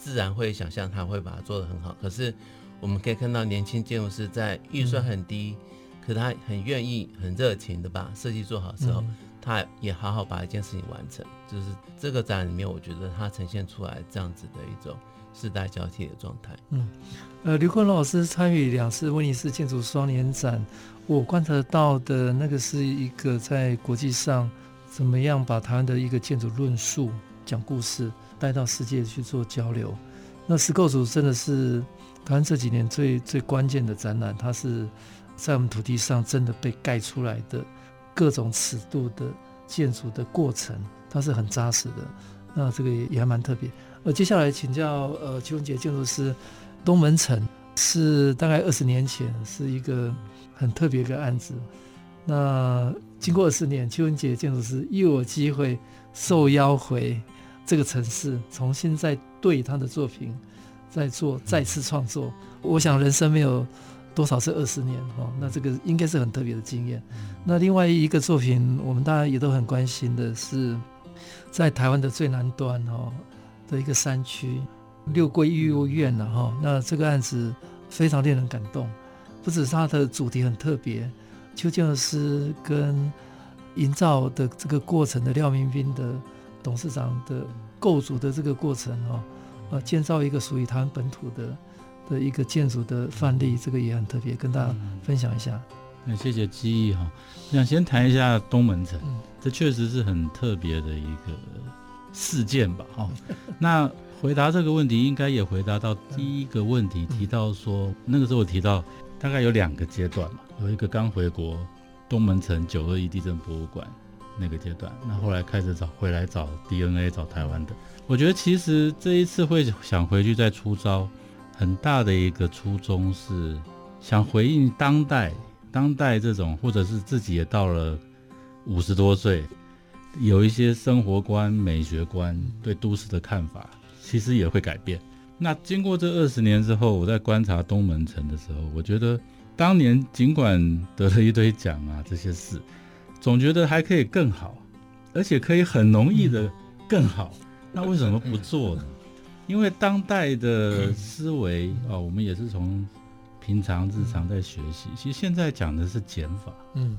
[0.00, 2.32] 自然会想象他会把它做得很好，可是
[2.78, 5.66] 我们可以看到年轻建筑师在预算很低，嗯、
[6.08, 11.22] 可他很愿意、很热情的把设计做好之后，嗯、他也好好把一件事情完成。
[11.46, 11.66] 就是
[12.00, 14.96] 这个展里面，我觉得它呈现出来这样子的一种
[15.34, 16.56] 世代交替的状态。
[16.70, 16.88] 嗯，
[17.44, 20.64] 呃，刘坤老师参与两次威尼斯建筑双年展，
[21.06, 24.50] 我观察到的那个是一个在国际上
[24.90, 27.10] 怎么样把台湾的一个建筑论述
[27.44, 28.10] 讲故事。
[28.40, 29.92] 带到世界去做交流，
[30.46, 31.80] 那石构组真的是
[32.24, 34.88] 台湾这几年最最关键的展览，它是
[35.38, 37.64] 在我们土地上真的被盖出来的
[38.14, 39.24] 各种尺度的
[39.66, 40.76] 建筑的过程，
[41.08, 42.04] 它是很扎实的。
[42.54, 43.70] 那这个也也还蛮特别。
[44.02, 46.34] 呃，接下来请教呃邱文杰建筑师，
[46.84, 50.14] 东门城是大概二十年前是一个
[50.54, 51.54] 很特别的案子。
[52.26, 55.78] 那经过二十年，邱文杰建筑师又有机会
[56.12, 57.18] 受邀回。
[57.64, 60.34] 这个城市重新再对他的作品
[60.88, 62.32] 再做再次创作，
[62.62, 63.66] 我想人生没有
[64.18, 67.00] 多少是二十年哦，那这个应该是很特别的经验。
[67.44, 70.76] 那另外一个作品，我们大家也都很关心的是，
[71.52, 73.12] 在台湾的最南端哦
[73.68, 74.60] 的一个山区
[75.14, 76.52] 六龟育幼院了哈。
[76.60, 77.54] 那这个案子
[77.88, 78.90] 非常令人感动，
[79.44, 81.08] 不只是它的主题很特别，
[81.54, 83.12] 邱建筑师跟
[83.76, 86.12] 营造的这个过程的廖明斌的。
[86.60, 87.46] 董事长的
[87.78, 89.22] 构筑的这个过程哦，
[89.70, 91.56] 呃，建造一个属于台湾本土的
[92.08, 95.60] 的一个建筑的范例，这个也很特别，跟大家分享一下。
[96.04, 97.10] 那、嗯、谢谢基毅哈，
[97.50, 101.32] 我想先谈一下东门城，嗯、这确实是很特别的一个
[102.12, 102.84] 事件吧？
[102.96, 103.10] 哈，
[103.58, 103.90] 那
[104.20, 108.82] 回答这个问题，应该也回答到第一个问题，提到说那个时候我提到
[109.20, 111.58] 大概有两个阶段嘛，有一个刚回国，
[112.08, 113.86] 东门城九二一地震博物馆。
[114.40, 117.72] 那个阶段，那后来开始找回来找 DNA 找台湾的，
[118.06, 121.08] 我觉得其实这一次会想回去再出招，
[121.58, 123.60] 很大的一个初衷是
[124.00, 125.32] 想回应当代
[125.72, 127.98] 当代这种，或者是自己也到了
[128.64, 129.42] 五十多岁，
[130.20, 133.68] 有一些生活观、美学观对都市的看法，
[134.00, 135.00] 其实也会改变。
[135.36, 139.18] 那经过这二十年之后，我在观察东门城的时候，我觉得
[139.56, 142.62] 当年尽管得了一堆奖啊，这些事。
[143.20, 144.56] 总觉得还可以更好，
[145.12, 146.48] 而且可以很容易的
[146.88, 147.32] 更好，
[147.72, 148.84] 那为什么不做呢？
[149.48, 152.86] 因为当代的思维啊、哦，我们也是从
[153.40, 154.88] 平常日常在学习。
[154.94, 156.52] 其实现在讲的是减法。
[156.74, 156.96] 嗯，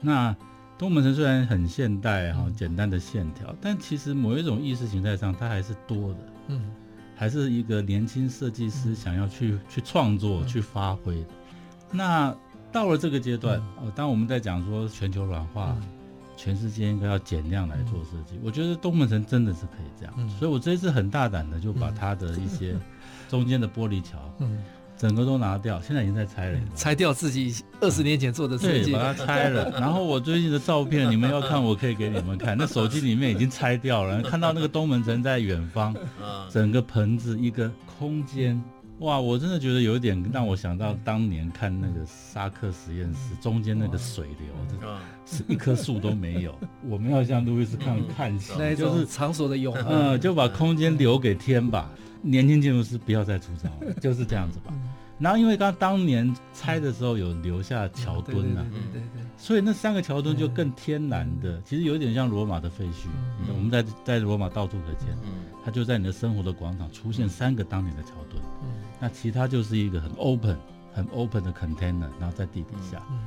[0.00, 0.34] 那
[0.76, 6.18] 东门城虽然很现代哈，简单的线条，但其实某一种意识形态上，它还是多的。
[6.48, 6.72] 嗯，
[7.14, 11.28] 还是一个年轻设计师想要去去创作、去发挥的。
[11.92, 12.34] 那。
[12.72, 15.76] 到了这个阶段，呃，当我们在讲说全球软化，
[16.42, 22.74] 全世界应该要减量来做设计，我觉得东门城真的是可以这样，所以我这一次很大胆的就把它的一些
[23.28, 24.18] 中间的玻璃桥，
[24.96, 29.70] 整个都拿掉，现在已经在拆了，拆掉自己二十年前做的设计，对，把它拆了。
[29.78, 35.94] 然后我最近的照片，你们要看，我可以给你们看，那手机里面已经拆掉了，看到那个东门城在远方，
[36.50, 38.58] 整个盆子一个空间。
[39.00, 44.78] 哇，我真的觉得有一点让我想到当年看那个沙克实验室中间那个水流，
[45.24, 46.54] 是一棵树都没有。
[46.86, 49.86] 我们要向路易斯看看齐，那就是场所的永恒。
[49.88, 51.90] 嗯，就把空间留给天吧。
[52.22, 54.74] 年轻建筑师不要再出招了， 就是这样子吧。
[55.18, 63.08] 然后因为刚当年拆的时候有留下桥墩呐，对对对，所以那三个桥墩就更天然的，其实有点像罗马的废墟。
[63.48, 65.14] 我们在在罗马到处可见，
[65.64, 68.42] 它就在你的生活的广场出现三个当年的桥墩。
[69.00, 70.56] 那其他就是一个很 open、
[70.92, 73.02] 很 open 的 container，然后在地底下。
[73.10, 73.18] 嗯，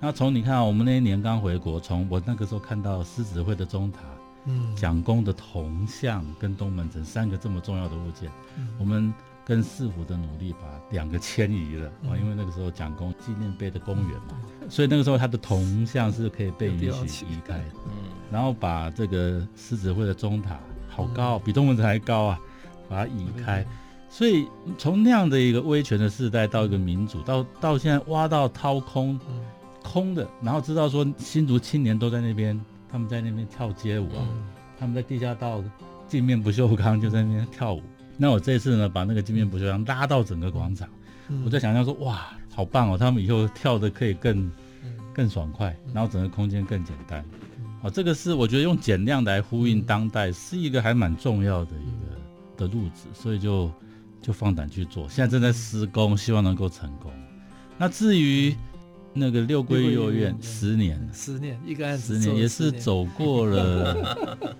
[0.00, 4.00] 那从你看，我们那一年刚回国，从我那个时候看到狮子会的中塔，
[4.46, 9.12] 嗯，蒋公的铜像跟东门城三个这么重要的物件，嗯，我们
[9.44, 10.60] 跟市府的努力把
[10.90, 14.38] 两个迁移了啊，因为那个时候蒋公纪念碑的公园嘛，
[14.70, 17.92] 所以那个时候他的铜像是可以被允许移开，嗯，
[18.30, 20.58] 然后把这个狮子会的中塔
[20.88, 22.40] 好高，比东门城还高啊，
[22.88, 23.62] 把它移开。
[24.10, 29.18] 所以从那样的一个威权的时代到一个民主，到到现在挖到掏空，
[29.82, 32.58] 空的，然后知道说新竹青年都在那边，
[32.90, 34.24] 他们在那边跳街舞啊，
[34.78, 35.62] 他们在地下道
[36.08, 37.82] 镜面不锈钢就在那边跳舞。
[38.16, 40.88] 那我这次呢，把那个镜面不锈钢拉到整个广场，
[41.44, 44.50] 我在想象说哇，好棒哦，他们以后跳的可以更
[45.12, 47.24] 更爽快，然后整个空间更简单。
[47.82, 53.70] 啊，这个是我觉得用减量来呼应当代，是一个还蛮重要的一个的路子，所以就
[54.28, 55.08] 就放胆去做。
[55.08, 57.10] 现在正在施工，希望能够成功。
[57.78, 58.54] 那至于
[59.14, 64.18] 那个六龟幼儿园，十年，十年一个案子，十年也是走过了，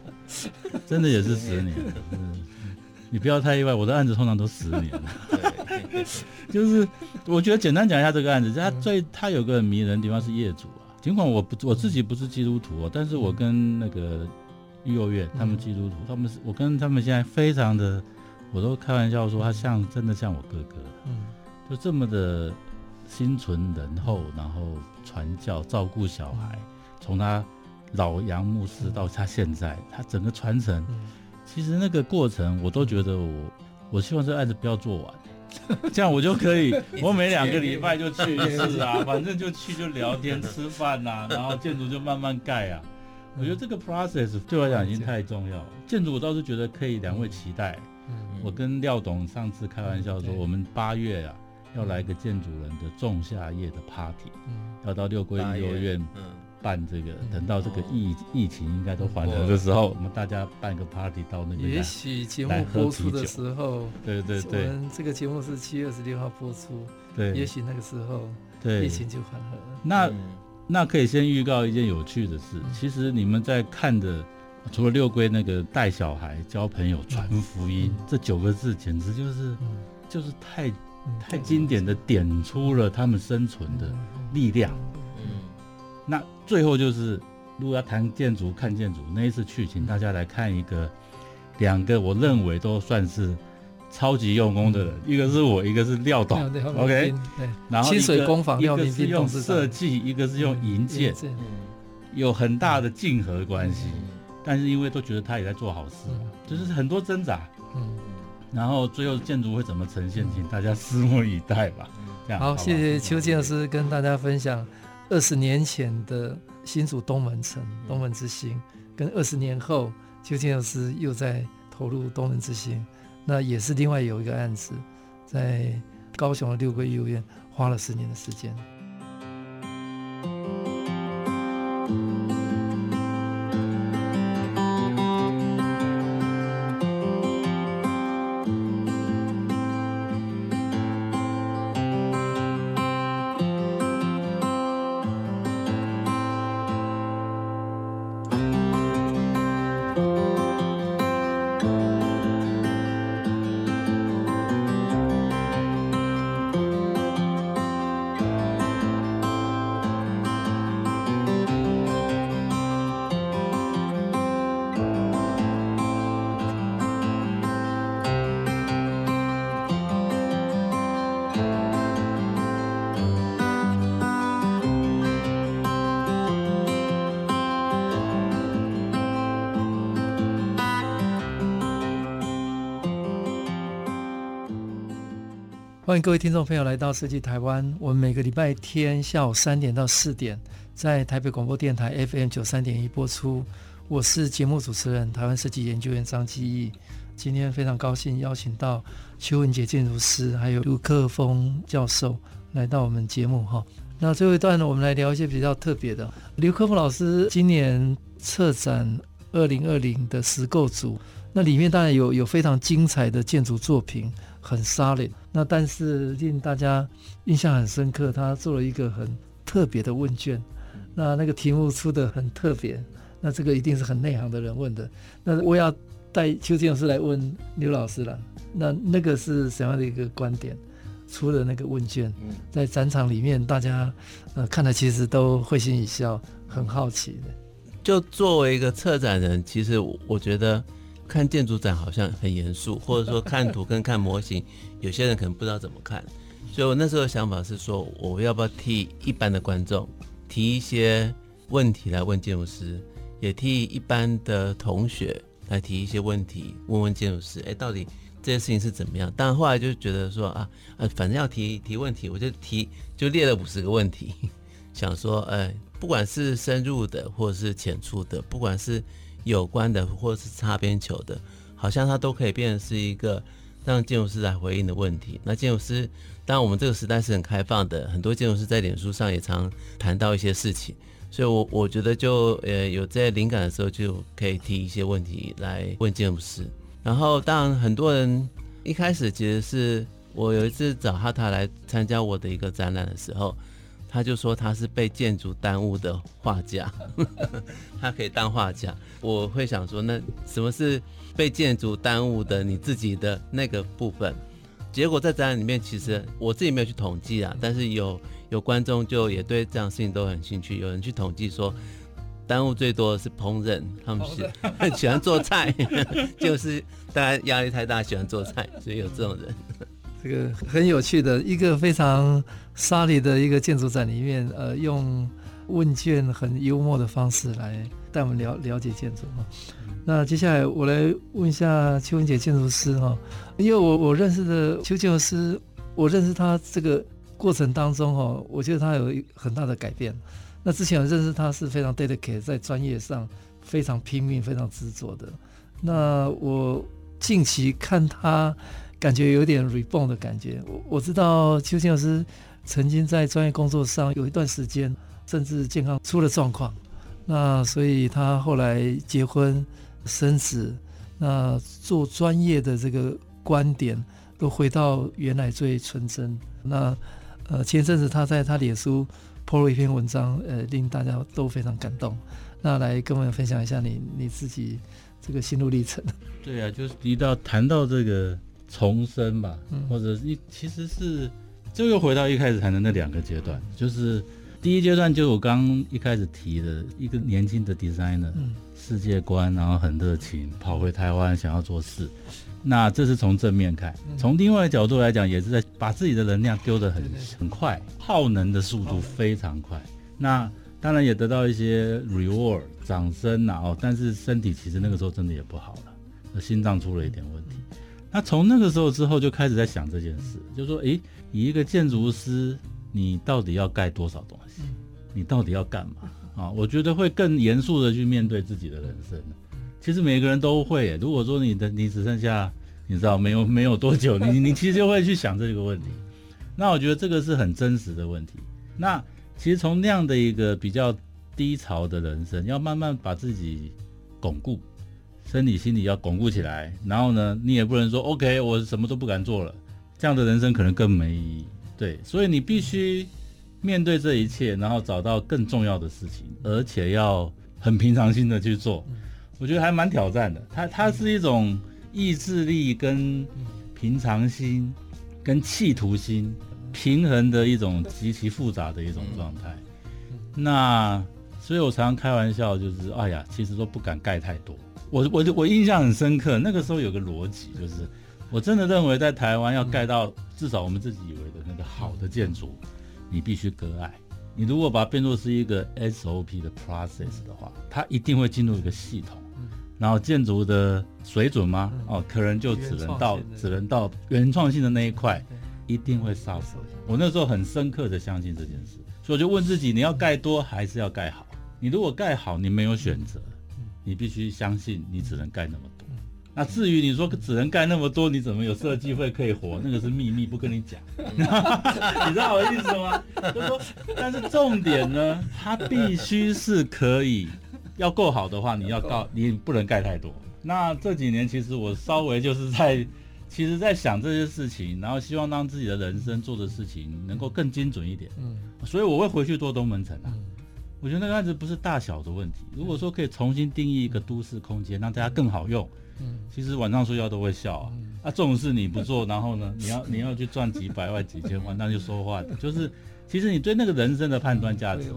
[0.88, 1.74] 真的也是十年。
[3.10, 4.90] 你不要太意外，我的案子通常都十年
[6.50, 6.88] 就是
[7.26, 10.88] 我觉得简单讲一下这个案子，它最它有个很迷人的地方是业主啊。
[11.02, 14.26] 尽管我不我自己不是基督徒，但是我跟那个
[14.84, 18.02] 育幼院他们基督徒，他们是我跟他们现在非常的，
[18.52, 20.76] 我都开玩笑说他像真的像我哥哥，
[21.06, 21.26] 嗯，
[21.68, 22.52] 就这么的
[23.06, 24.62] 心存仁厚，然后
[25.04, 26.58] 传教照顾小孩，
[27.00, 27.44] 从他
[27.92, 30.84] 老杨牧师到他现在，他整个传承。
[31.44, 33.50] 其实那个过程，我都觉得我，
[33.90, 35.14] 我希望这个案子不要做完，
[35.92, 42.82] 这样我就可以， 我每两个礼拜就去一次啊，反正就去就聊天吃饭呐、啊， 然后建筑就慢慢盖啊。
[43.38, 45.64] 我觉得这个 process 对我来讲已经太重要。
[45.86, 47.78] 建筑我倒是觉得可以，两位期待。
[48.42, 51.34] 我跟廖董上次开玩笑说，我们八月啊
[51.76, 54.30] 要来个建筑人的仲夏夜的 party，
[54.86, 56.00] 要到六龟幼儿园。
[56.60, 59.94] 办这个，等到这个疫疫情应该都缓和的时候，我。
[59.94, 61.70] 们大家办个 party 到那边。
[61.70, 66.84] 也许节目播出的时候，对对对，我们这个节目是七月二十六号播出，
[67.14, 68.28] 对，也许那个时候，
[68.60, 69.80] 对，疫情就缓和了。
[69.84, 70.10] 那
[70.66, 74.24] 那可以先预告一件有趣的事，其实你们在看的，
[74.70, 79.56] 除了六龟那个带小孩、交朋友、传福音这九个字，简直就是
[80.08, 80.70] 就是太
[81.20, 83.90] 太经典的点出了他们生存的
[84.32, 84.70] 力量。
[86.06, 87.20] 那最后就是，
[87.58, 90.90] 如果要谈建筑、看建筑，那一次去，请大家来看一个，
[91.58, 93.36] 两个我认为都算是
[93.90, 96.42] 超级用功的人，嗯、一个是我，一个是廖董
[96.76, 101.14] ，OK，对，然后清水工坊，一个是用设计，一个是用营建，
[102.14, 103.88] 有很大的竞合关系，
[104.48, 106.06] 但是因为都觉得他也在做好事，
[106.46, 107.46] 就是很多挣扎，
[107.76, 107.98] 嗯，
[108.50, 111.86] 然后最后建筑会怎么呈现，请大家拭目以待吧。
[112.26, 114.66] 这样，好，谢谢邱建老师跟大家分享。
[115.10, 116.34] 二十年前的
[116.64, 118.58] 新竹东门城、东门之星，
[118.96, 119.92] 跟二十年后
[120.22, 122.82] 邱建老师又在投入东门之星，
[123.26, 124.72] 那也是另外有一个案子，
[125.26, 125.78] 在
[126.16, 128.56] 高雄的六龟幼儿园花了十年的时间。
[186.00, 187.74] 各位听众朋友来到设计台湾。
[187.80, 190.38] 我们每个礼拜天下午三点到四点，
[190.72, 193.44] 在台北广播电台 FM 九三点一播出。
[193.88, 196.70] 我是节目主持人台湾设计研究员张基义。
[197.16, 198.84] 今天非常高兴邀请到
[199.18, 202.16] 邱文杰建筑师还有卢克峰教授
[202.52, 203.64] 来到我们节目哈。
[203.98, 206.08] 那最后一段呢，我们来聊一些比较特别的。
[206.36, 208.98] 刘克峰老师今年策展
[209.32, 210.96] 二零二零的实构组，
[211.32, 214.12] 那里面当然有有非常精彩的建筑作品。
[214.48, 216.88] 很 solid，那但是令大家
[217.26, 219.06] 印象很深刻，他做了一个很
[219.44, 220.42] 特别的问卷，
[220.94, 222.82] 那那个题目出的很特别，
[223.20, 224.88] 那这个一定是很内行的人问的。
[225.22, 225.70] 那我要
[226.10, 228.18] 带邱建老师来问刘老师了，
[228.54, 230.56] 那那个是什么样的一个观点？
[231.06, 232.10] 出了那个问卷，
[232.50, 233.92] 在展场里面，大家
[234.34, 237.28] 呃看了其实都会心一笑，很好奇的。
[237.84, 240.64] 就作为一个策展人，其实我觉得。
[241.08, 244.44] 看建筑展好像很严肃， 或者说看图跟看模型，
[244.80, 246.04] 有些人可能不知道怎么看。
[246.52, 249.88] 所以我那时候的想法是说，我要不要替一般的观众
[250.28, 251.12] 提一些
[251.48, 252.80] 问题来问建筑师，
[253.20, 257.86] 也替一般的同学来提一些问题，问问建筑师，哎，到底
[258.22, 259.12] 这些事情是怎么样？
[259.16, 260.48] 但后来就觉得说啊，
[260.78, 264.14] 呃，反正要提提问题，我就提就列了五十个问题，
[264.72, 268.82] 想说，哎，不管是深入的或者是浅出的，不管是。
[269.24, 271.20] 有关的或者是擦边球的，
[271.54, 273.22] 好像它都可以变成是一个
[273.64, 275.20] 让建筑师来回应的问题。
[275.24, 275.88] 那建筑师，
[276.24, 280.74] 当然我们这个时代是很开放的，很多建筑师在脸书上也常谈到一些事情，
[281.10, 286.46] 所以我我觉得就呃有在灵感的时候就可以提一些问题来问建筑师。
[286.82, 288.28] 然后当然很多人
[288.64, 293.36] 一开始其实是我有一次找哈塔来参加我的一个展览的时候。
[293.88, 296.70] 他就说他是被建筑耽误的画家，
[297.80, 298.74] 他可以当画家。
[299.00, 300.80] 我会想说，那什么是
[301.16, 304.14] 被建筑耽误的你自己的那个部分？
[304.70, 310.58] 结果在展览里面，其实我自己没有去统计啊，但是有有观众就也对这样事情都很兴趣。
[310.58, 311.52] 有人去统计说，
[312.26, 315.50] 耽误最多的是烹饪，他们是很 喜欢做菜，
[316.20, 316.62] 就是
[316.92, 319.34] 大家压力太大，喜欢做菜，所以有这种人。
[320.08, 322.22] 这个很有趣的一个非常
[322.54, 325.06] 沙里的一个建筑展里面，呃，用
[325.48, 329.26] 问卷很幽默的方式来带我们了了解建筑哈。
[329.84, 332.96] 那接下来我来问一下邱文杰建筑师哈，
[333.36, 335.38] 因为我我认识的邱建筑师，
[335.74, 336.82] 我认识他这个
[337.18, 339.94] 过程当中哈，我觉得他有很大的改变。
[340.42, 343.06] 那之前我认识他是非常 dedicated 在专业上
[343.42, 345.06] 非常拼命、非常执着的。
[345.60, 346.64] 那我
[346.98, 348.34] 近期看他。
[348.80, 350.40] 感觉有点 reborn 的感觉。
[350.46, 352.04] 我我知道邱建筑师
[352.44, 354.74] 曾经在专业工作上有一段时间，
[355.06, 356.54] 甚至健康出了状况。
[357.04, 359.44] 那所以他后来结婚
[359.84, 360.54] 生子，
[360.96, 363.82] 那做专业的这个观点
[364.16, 366.18] 都回到原来最纯真。
[366.42, 366.76] 那
[367.28, 368.86] 呃前阵子他在他脸书
[369.26, 371.96] po 了一篇文章，呃令大家都非常感动。
[372.40, 374.60] 那来跟我们分享一下你你自己
[375.02, 375.82] 这个心路历程。
[376.22, 378.16] 对啊，就是提到谈到这个。
[378.48, 379.38] 重生吧，
[379.68, 381.10] 或者一其实是，
[381.52, 384.02] 就又回到一开始谈的那两个阶段，就是
[384.40, 388.12] 第一阶段就我刚一开始提的一个年轻的 designer，
[388.56, 391.88] 世界观，然后很热情，跑回台湾想要做事，
[392.42, 396.82] 那这是从正面看，从另外一个角度来讲，也是在把自己的能量丢得很
[397.18, 399.60] 很快，耗能的速度非常快，
[399.98, 400.30] 那
[400.60, 407.36] 当然也得到一些 reward 掌声啊，哦，但是身体其实那个时候真的也不好了，心脏出了一点问题。
[407.90, 410.80] 那从那个时候之后就开始在想这件事，就说，诶，
[411.10, 412.38] 以一个建筑师，
[412.70, 414.42] 你到底要盖多少东西？
[414.92, 415.90] 你到底要干嘛？
[416.16, 419.00] 啊，我觉得会更严肃的去面对自己的人生。
[419.60, 422.32] 其实每个人都会，如果说你的你只剩下，
[422.66, 425.66] 你知道没有没有多久，你 你其实就会去想这个问题。
[426.36, 428.14] 那我觉得这个是很真实的问题。
[428.56, 428.82] 那
[429.16, 430.76] 其实从那样的一个比较
[431.16, 433.52] 低潮的人生，要慢慢把自己
[433.98, 434.38] 巩固。
[435.10, 439.34] 身体、心理要巩固起来，然后呢，你也不能说 OK，我什么都不敢做了，
[439.78, 441.24] 这样的人生可能更没意义。
[441.56, 442.86] 对，所以你必须
[443.40, 448.62] 面对这一切，然后找到更重要的事情，而且要很平常心的去做。
[449.18, 450.22] 我觉得还蛮挑战的。
[450.30, 451.40] 它它是一种
[451.72, 453.04] 意志力跟
[453.54, 454.52] 平常心
[455.02, 456.14] 跟企图心
[456.52, 459.34] 平衡的一种极其复杂的一种状态。
[460.14, 460.84] 那
[461.20, 464.36] 所以我常常开玩笑，就是哎呀，其实都不敢盖太多。
[464.70, 467.68] 我我我印象很深刻，那个时候有个逻辑，就是
[468.10, 472.36] 我真的认为在台湾要盖到至少我们自己以为的那个好的建筑，
[472.90, 473.72] 你必须割爱。
[474.14, 478.98] 你如果把它变作是一个 SOP 的 process 的话，它一定会进入一个系统，
[479.58, 481.52] 然后建筑的水准吗？
[481.66, 485.02] 哦，可能就只能到只能到原创性的那一块，
[485.46, 486.42] 一定会 suffer。
[486.66, 491.06] 我那时候很深刻的相信这件事，所以我就问自己：你要盖多还是要盖好？
[491.38, 493.00] 你如果盖好，你没有选择。
[493.68, 495.68] 你必须相信，你只能盖那么多。
[496.14, 499.38] 那至于你说只能盖那么多，你怎么有设计会可以活？
[499.44, 500.58] 那个是秘密，不跟你讲。
[500.96, 501.04] 你
[501.92, 502.82] 知道我的意思吗？
[503.14, 503.38] 就说，
[503.76, 507.08] 但是重点呢，它必须是可以，
[507.58, 509.94] 要够好的话，你要告，你不能盖太多。
[510.22, 512.66] 那这几年其实我稍微就是在，
[513.06, 517.90] 其实在想这些事情，然后希望让自己的人生做的事情能够更精准一点。
[517.98, 518.16] 嗯，
[518.46, 519.92] 所以我会回去做东门城啊。
[520.60, 522.18] 我觉得那个案子不是大小的问题。
[522.34, 525.48] 如果说可以重新定义一个都市空间，让大家更好用，
[525.80, 527.52] 嗯，其实晚上睡觉都会笑啊。
[527.82, 532.02] 啊，这种事你不做， 然后呢，你要你要去赚几百万、几千万， 那就说话。
[532.18, 532.50] 就是
[532.88, 534.72] 其实你对那个人生的判断价值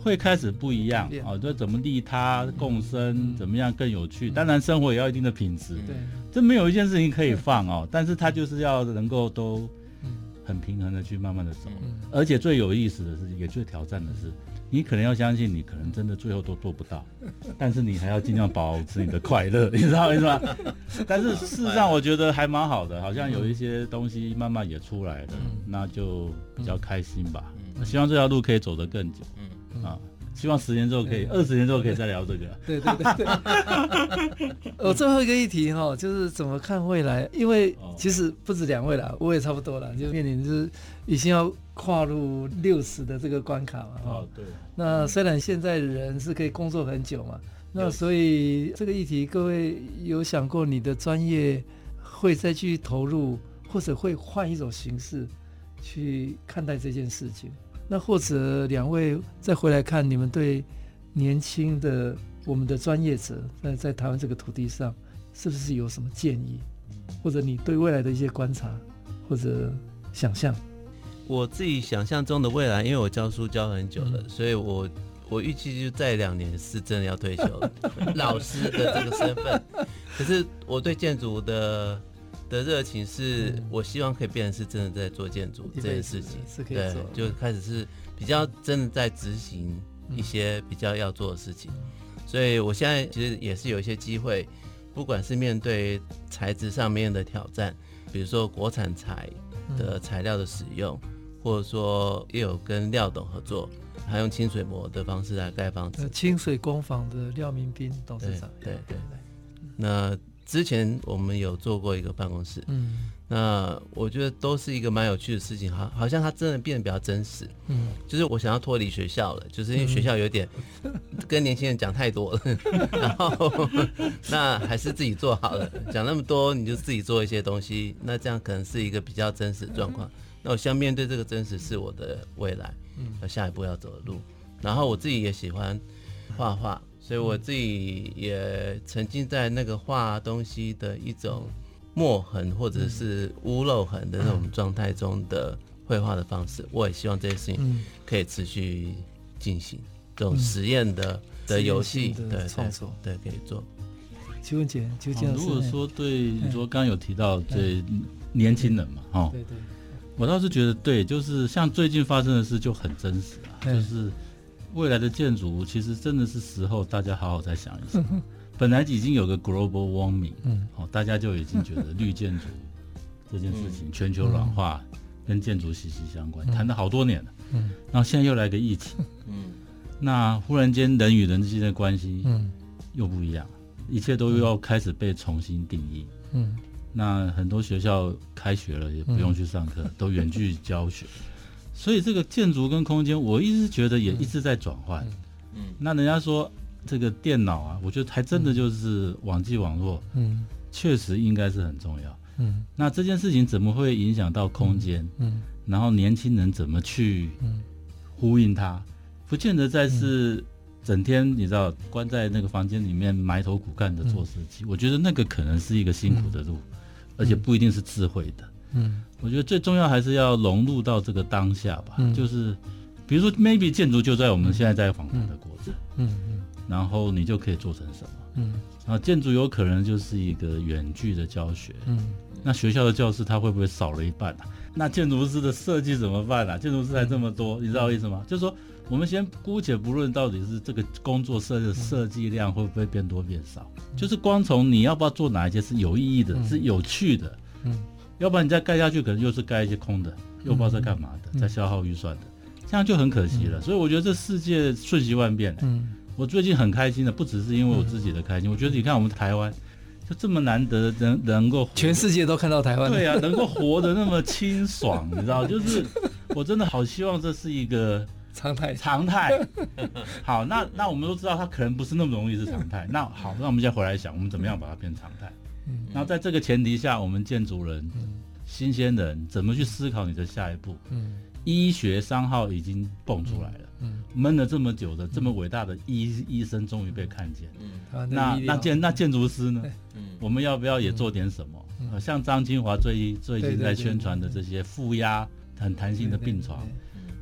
[0.00, 1.36] 会开始不一样啊。
[1.36, 4.30] 就怎么利他共生，怎么样更有趣？
[4.30, 5.74] 当然生活也要一定的品质。
[5.86, 5.96] 对，
[6.30, 9.68] 这没有一件事情可以放哦，但是它就是要能够都
[10.48, 11.68] 很平衡的去慢慢的走。
[12.10, 14.32] 而且最有意思的是，也最挑战的是。
[14.70, 17.04] 你可能要相信，你可能真的最后都做不到，
[17.56, 20.40] 但是你还要尽量保持你的快乐， 你知道意思吗？
[21.06, 25.34] 但是事实上，我觉得还蛮好的，好像有一些东西慢慢也出来了，
[25.66, 27.52] 那就比较开心吧。
[27.84, 29.20] 希望这条路可以走得更久，
[29.82, 29.98] 啊，
[30.34, 32.46] 希望十年之后可以，二十年之后可以再聊这个。
[32.66, 33.14] 对对对
[34.36, 34.56] 对。
[34.78, 37.28] 我 最后一个议题哈，就是怎么看未来？
[37.32, 40.70] 因为其实不止两位了，我也差不多了，就面临就是
[41.06, 44.00] 已经要跨入六十的这个关卡嘛。
[44.04, 44.44] 哦，对。
[44.74, 47.40] 那虽然现在人是可以工作很久嘛，
[47.72, 51.62] 那所以这个议题，各位有想过你的专业
[52.00, 55.26] 会再去投入，或者会换一种形式
[55.82, 57.50] 去看待这件事情？
[57.90, 60.62] 那或者两位再回来看，你们对
[61.14, 62.14] 年轻的
[62.44, 64.94] 我们的专业者在在台湾这个土地上，
[65.32, 66.60] 是不是有什么建议？
[67.22, 68.70] 或者你对未来的一些观察
[69.26, 69.72] 或者
[70.12, 70.54] 想象？
[71.26, 74.88] 我自己想象中的未来，因为我教书教很久了，嗯、所以我
[75.30, 77.72] 我预计就在两年是真的要退休了，
[78.14, 79.62] 老师的这个身份。
[80.16, 81.98] 可是我对建筑的。
[82.48, 87.86] 的热情是我希望可以变成是真的在做建筑这件事情，对，就开始是
[88.16, 89.78] 比较真的在执行
[90.10, 91.70] 一些比较要做的事情，
[92.26, 94.48] 所以我现在其实也是有一些机会，
[94.94, 97.76] 不管是面对材质上面的挑战，
[98.10, 99.28] 比如说国产材
[99.76, 100.98] 的材料的使用，
[101.42, 103.68] 或者说也有跟廖董合作，
[104.06, 109.18] 还用清水模的方式来盖房子，清水工坊的廖明斌董事长，对对对，
[109.76, 110.16] 那。
[110.48, 120.48] 之前我们有做过一个办公室，嗯，那我觉得都是一个蛮有趣的事情，好，好像它真的变得比较真实，嗯，就是我想要脱离学校了，就是因为学校有点
[121.28, 122.58] 跟年轻人讲太多了，嗯、
[122.98, 123.68] 然后
[124.30, 130.10] 那还是自己做好了，讲那么多你就自己做一些东西，那这样可能是一个比较真实的状况。
[130.42, 134.18] 那我想面对这个真实是我的未来，嗯，下一步要走的路，
[134.62, 135.78] 然后我自己也喜欢
[136.38, 136.80] 画画。
[137.08, 141.48] 所以我自己也沉浸在那个画东西的一种
[141.94, 146.68] 墨痕或者是污漏痕的那种状态中的绘画的方式。
[146.70, 148.92] 我也希望这些事情可以持续
[149.38, 149.80] 进行
[150.14, 153.64] 这种实验的的游戏的创作，对，可以做。
[154.42, 157.82] 邱文杰，邱建，如果说对你说刚刚有提到对
[158.34, 159.56] 年轻人嘛，哈，对对，
[160.18, 164.12] 我倒是觉得对，就是像最近发生的事就很真实啊，就是。
[164.74, 168.04] 未来的建筑其实真的是时候，大家好好再想一想。
[168.56, 172.44] 本来已经有个 global warming，嗯，哦，大家就已经觉得绿建筑
[173.30, 174.82] 这件事情，全球暖化
[175.26, 177.32] 跟建筑息息相关，谈了好多年了。
[177.52, 178.96] 嗯，然后现在又来个疫情，
[179.26, 179.44] 嗯，
[180.00, 182.50] 那忽然间人与人之间的关系，嗯，
[182.94, 183.46] 又不一样，
[183.88, 186.04] 一切都又要开始被重新定义。
[186.32, 186.56] 嗯，
[186.92, 191.06] 那很多学校开学了，也不用去上课，都远距教学。
[191.78, 195.06] 所以这个建筑跟空间，我一直觉得也一直在转换。
[195.54, 196.50] 嗯，那人家说
[196.84, 202.18] 这个电脑啊，我觉得还真的就是网际网络，嗯，确实应该是很重要。
[202.38, 205.08] 嗯，那这件事情怎么会影响到空间？
[205.18, 207.30] 嗯，然后年轻人怎么去
[208.16, 208.82] 呼应它？
[209.28, 210.42] 不见得再是
[210.82, 214.64] 整天你知道关在那个房间里面埋头苦干的做设计。
[214.64, 216.58] 我觉得那个可能是一个辛苦的路，
[217.16, 218.42] 而且不一定是智慧的。
[218.72, 221.94] 嗯，我觉得最重要还是要融入到这个当下吧。
[221.98, 222.56] 嗯，就是
[223.06, 225.72] 比如说，maybe 建筑就在我们现在在访谈的过程。
[225.96, 228.10] 嗯嗯，然后你就可以做成什么？
[228.36, 228.52] 嗯，
[228.86, 231.74] 然后建筑有可能就是一个远距的教学。
[231.86, 231.98] 嗯，
[232.42, 234.46] 那学校的教室它会不会少了一半啊？
[234.74, 236.56] 那建筑师的设计怎么办啊？
[236.56, 238.22] 建筑师还这么多，你知道我意思吗？
[238.28, 238.54] 就是说，
[238.88, 247.38] 我们先姑且不论到底是这个工作设的设计量会不会变多变少，就是光从你要不要做哪一些是有意义的，是有趣的。
[247.64, 247.74] 嗯。
[248.18, 250.12] 要不然你再盖下去，可能又是盖一些空的，
[250.44, 252.22] 又不知道在干嘛的，在消耗预算的，
[252.66, 253.60] 这样就很可惜了。
[253.60, 255.56] 所以我觉得这世界瞬息万变。
[255.62, 259.52] 嗯，我最近很开心的，不只是因为我自己的开心，我觉得你看我们台湾，
[260.08, 265.84] 就这么难得能能够全世界都看到台湾，对啊，能够活得那么清爽，你知道， 就是
[266.30, 268.04] 我真的好希望这是一个
[268.34, 269.38] 常态，常态。
[270.24, 272.86] 好，那那我们都知道它可能不是那么容易是常态。
[272.90, 275.30] 那好，那我们现在回来想，我们怎么样把它变常态？
[275.92, 277.88] 然后在这个前提下，我们建筑人、
[278.44, 280.76] 新鲜人怎么去思考你的下一步？
[280.90, 281.14] 嗯，
[281.44, 289.62] 医学商号已经蹦出来了，嗯，闷了这么久的这么伟大的医医生终于被看见，嗯，那那建那建筑师呢？
[289.94, 291.64] 嗯，我们要不要也做点什么？
[292.00, 295.26] 像张清华最最近在宣传的这些负压
[295.58, 296.66] 很弹性的病床，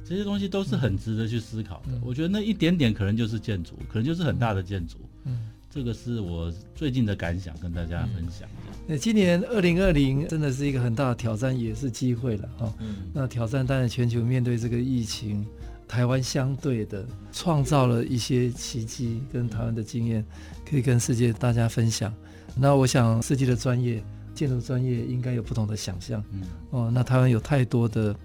[0.05, 2.01] 这些东西都是很值得去思考的。
[2.03, 4.99] 我觉得那一点点可能就是建筑，可能就是很大的建筑。
[5.25, 5.51] 嗯。
[5.77, 8.49] 这个是我最近的感想，跟大家分享。
[8.87, 12.73] 那今年二零二零真的是一个很大的挑战，也是机会了哈。
[12.81, 12.97] 嗯。
[13.13, 15.47] 那挑战当然全球面对这个疫情，
[15.87, 20.25] 台湾相对的创造了一些奇迹，跟台湾的经验
[20.67, 22.11] 可以跟世界大家分享。
[22.57, 24.03] 那我想设计的专业、
[24.35, 26.25] 建筑专业应该有不同的想象。
[26.33, 26.43] 嗯。
[26.71, 28.17] 哦，那台湾有太多的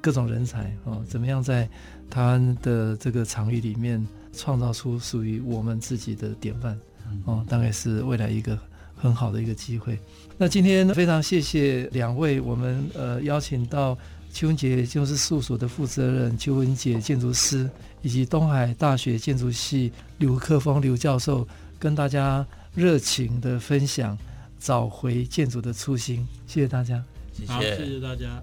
[0.00, 1.70] 各种人才哦，怎么样在
[2.10, 6.78] 台湾的这个场域里面创造出属于我们自己的典范，
[7.24, 8.58] 哦，大概是未来一个
[8.96, 9.98] 很好的一个机会。
[10.36, 13.96] 那今天非常谢谢两位，我们呃邀请到
[14.32, 17.68] 邱文杰建筑师事务所的负责人邱文杰建筑师，
[18.02, 21.46] 以及东海大学建筑系刘克峰刘教授，
[21.78, 24.16] 跟大家热情的分享，
[24.60, 26.26] 找回建筑的初心。
[26.46, 27.02] 谢谢大家，
[27.32, 28.42] 谢谢，好，谢谢大家。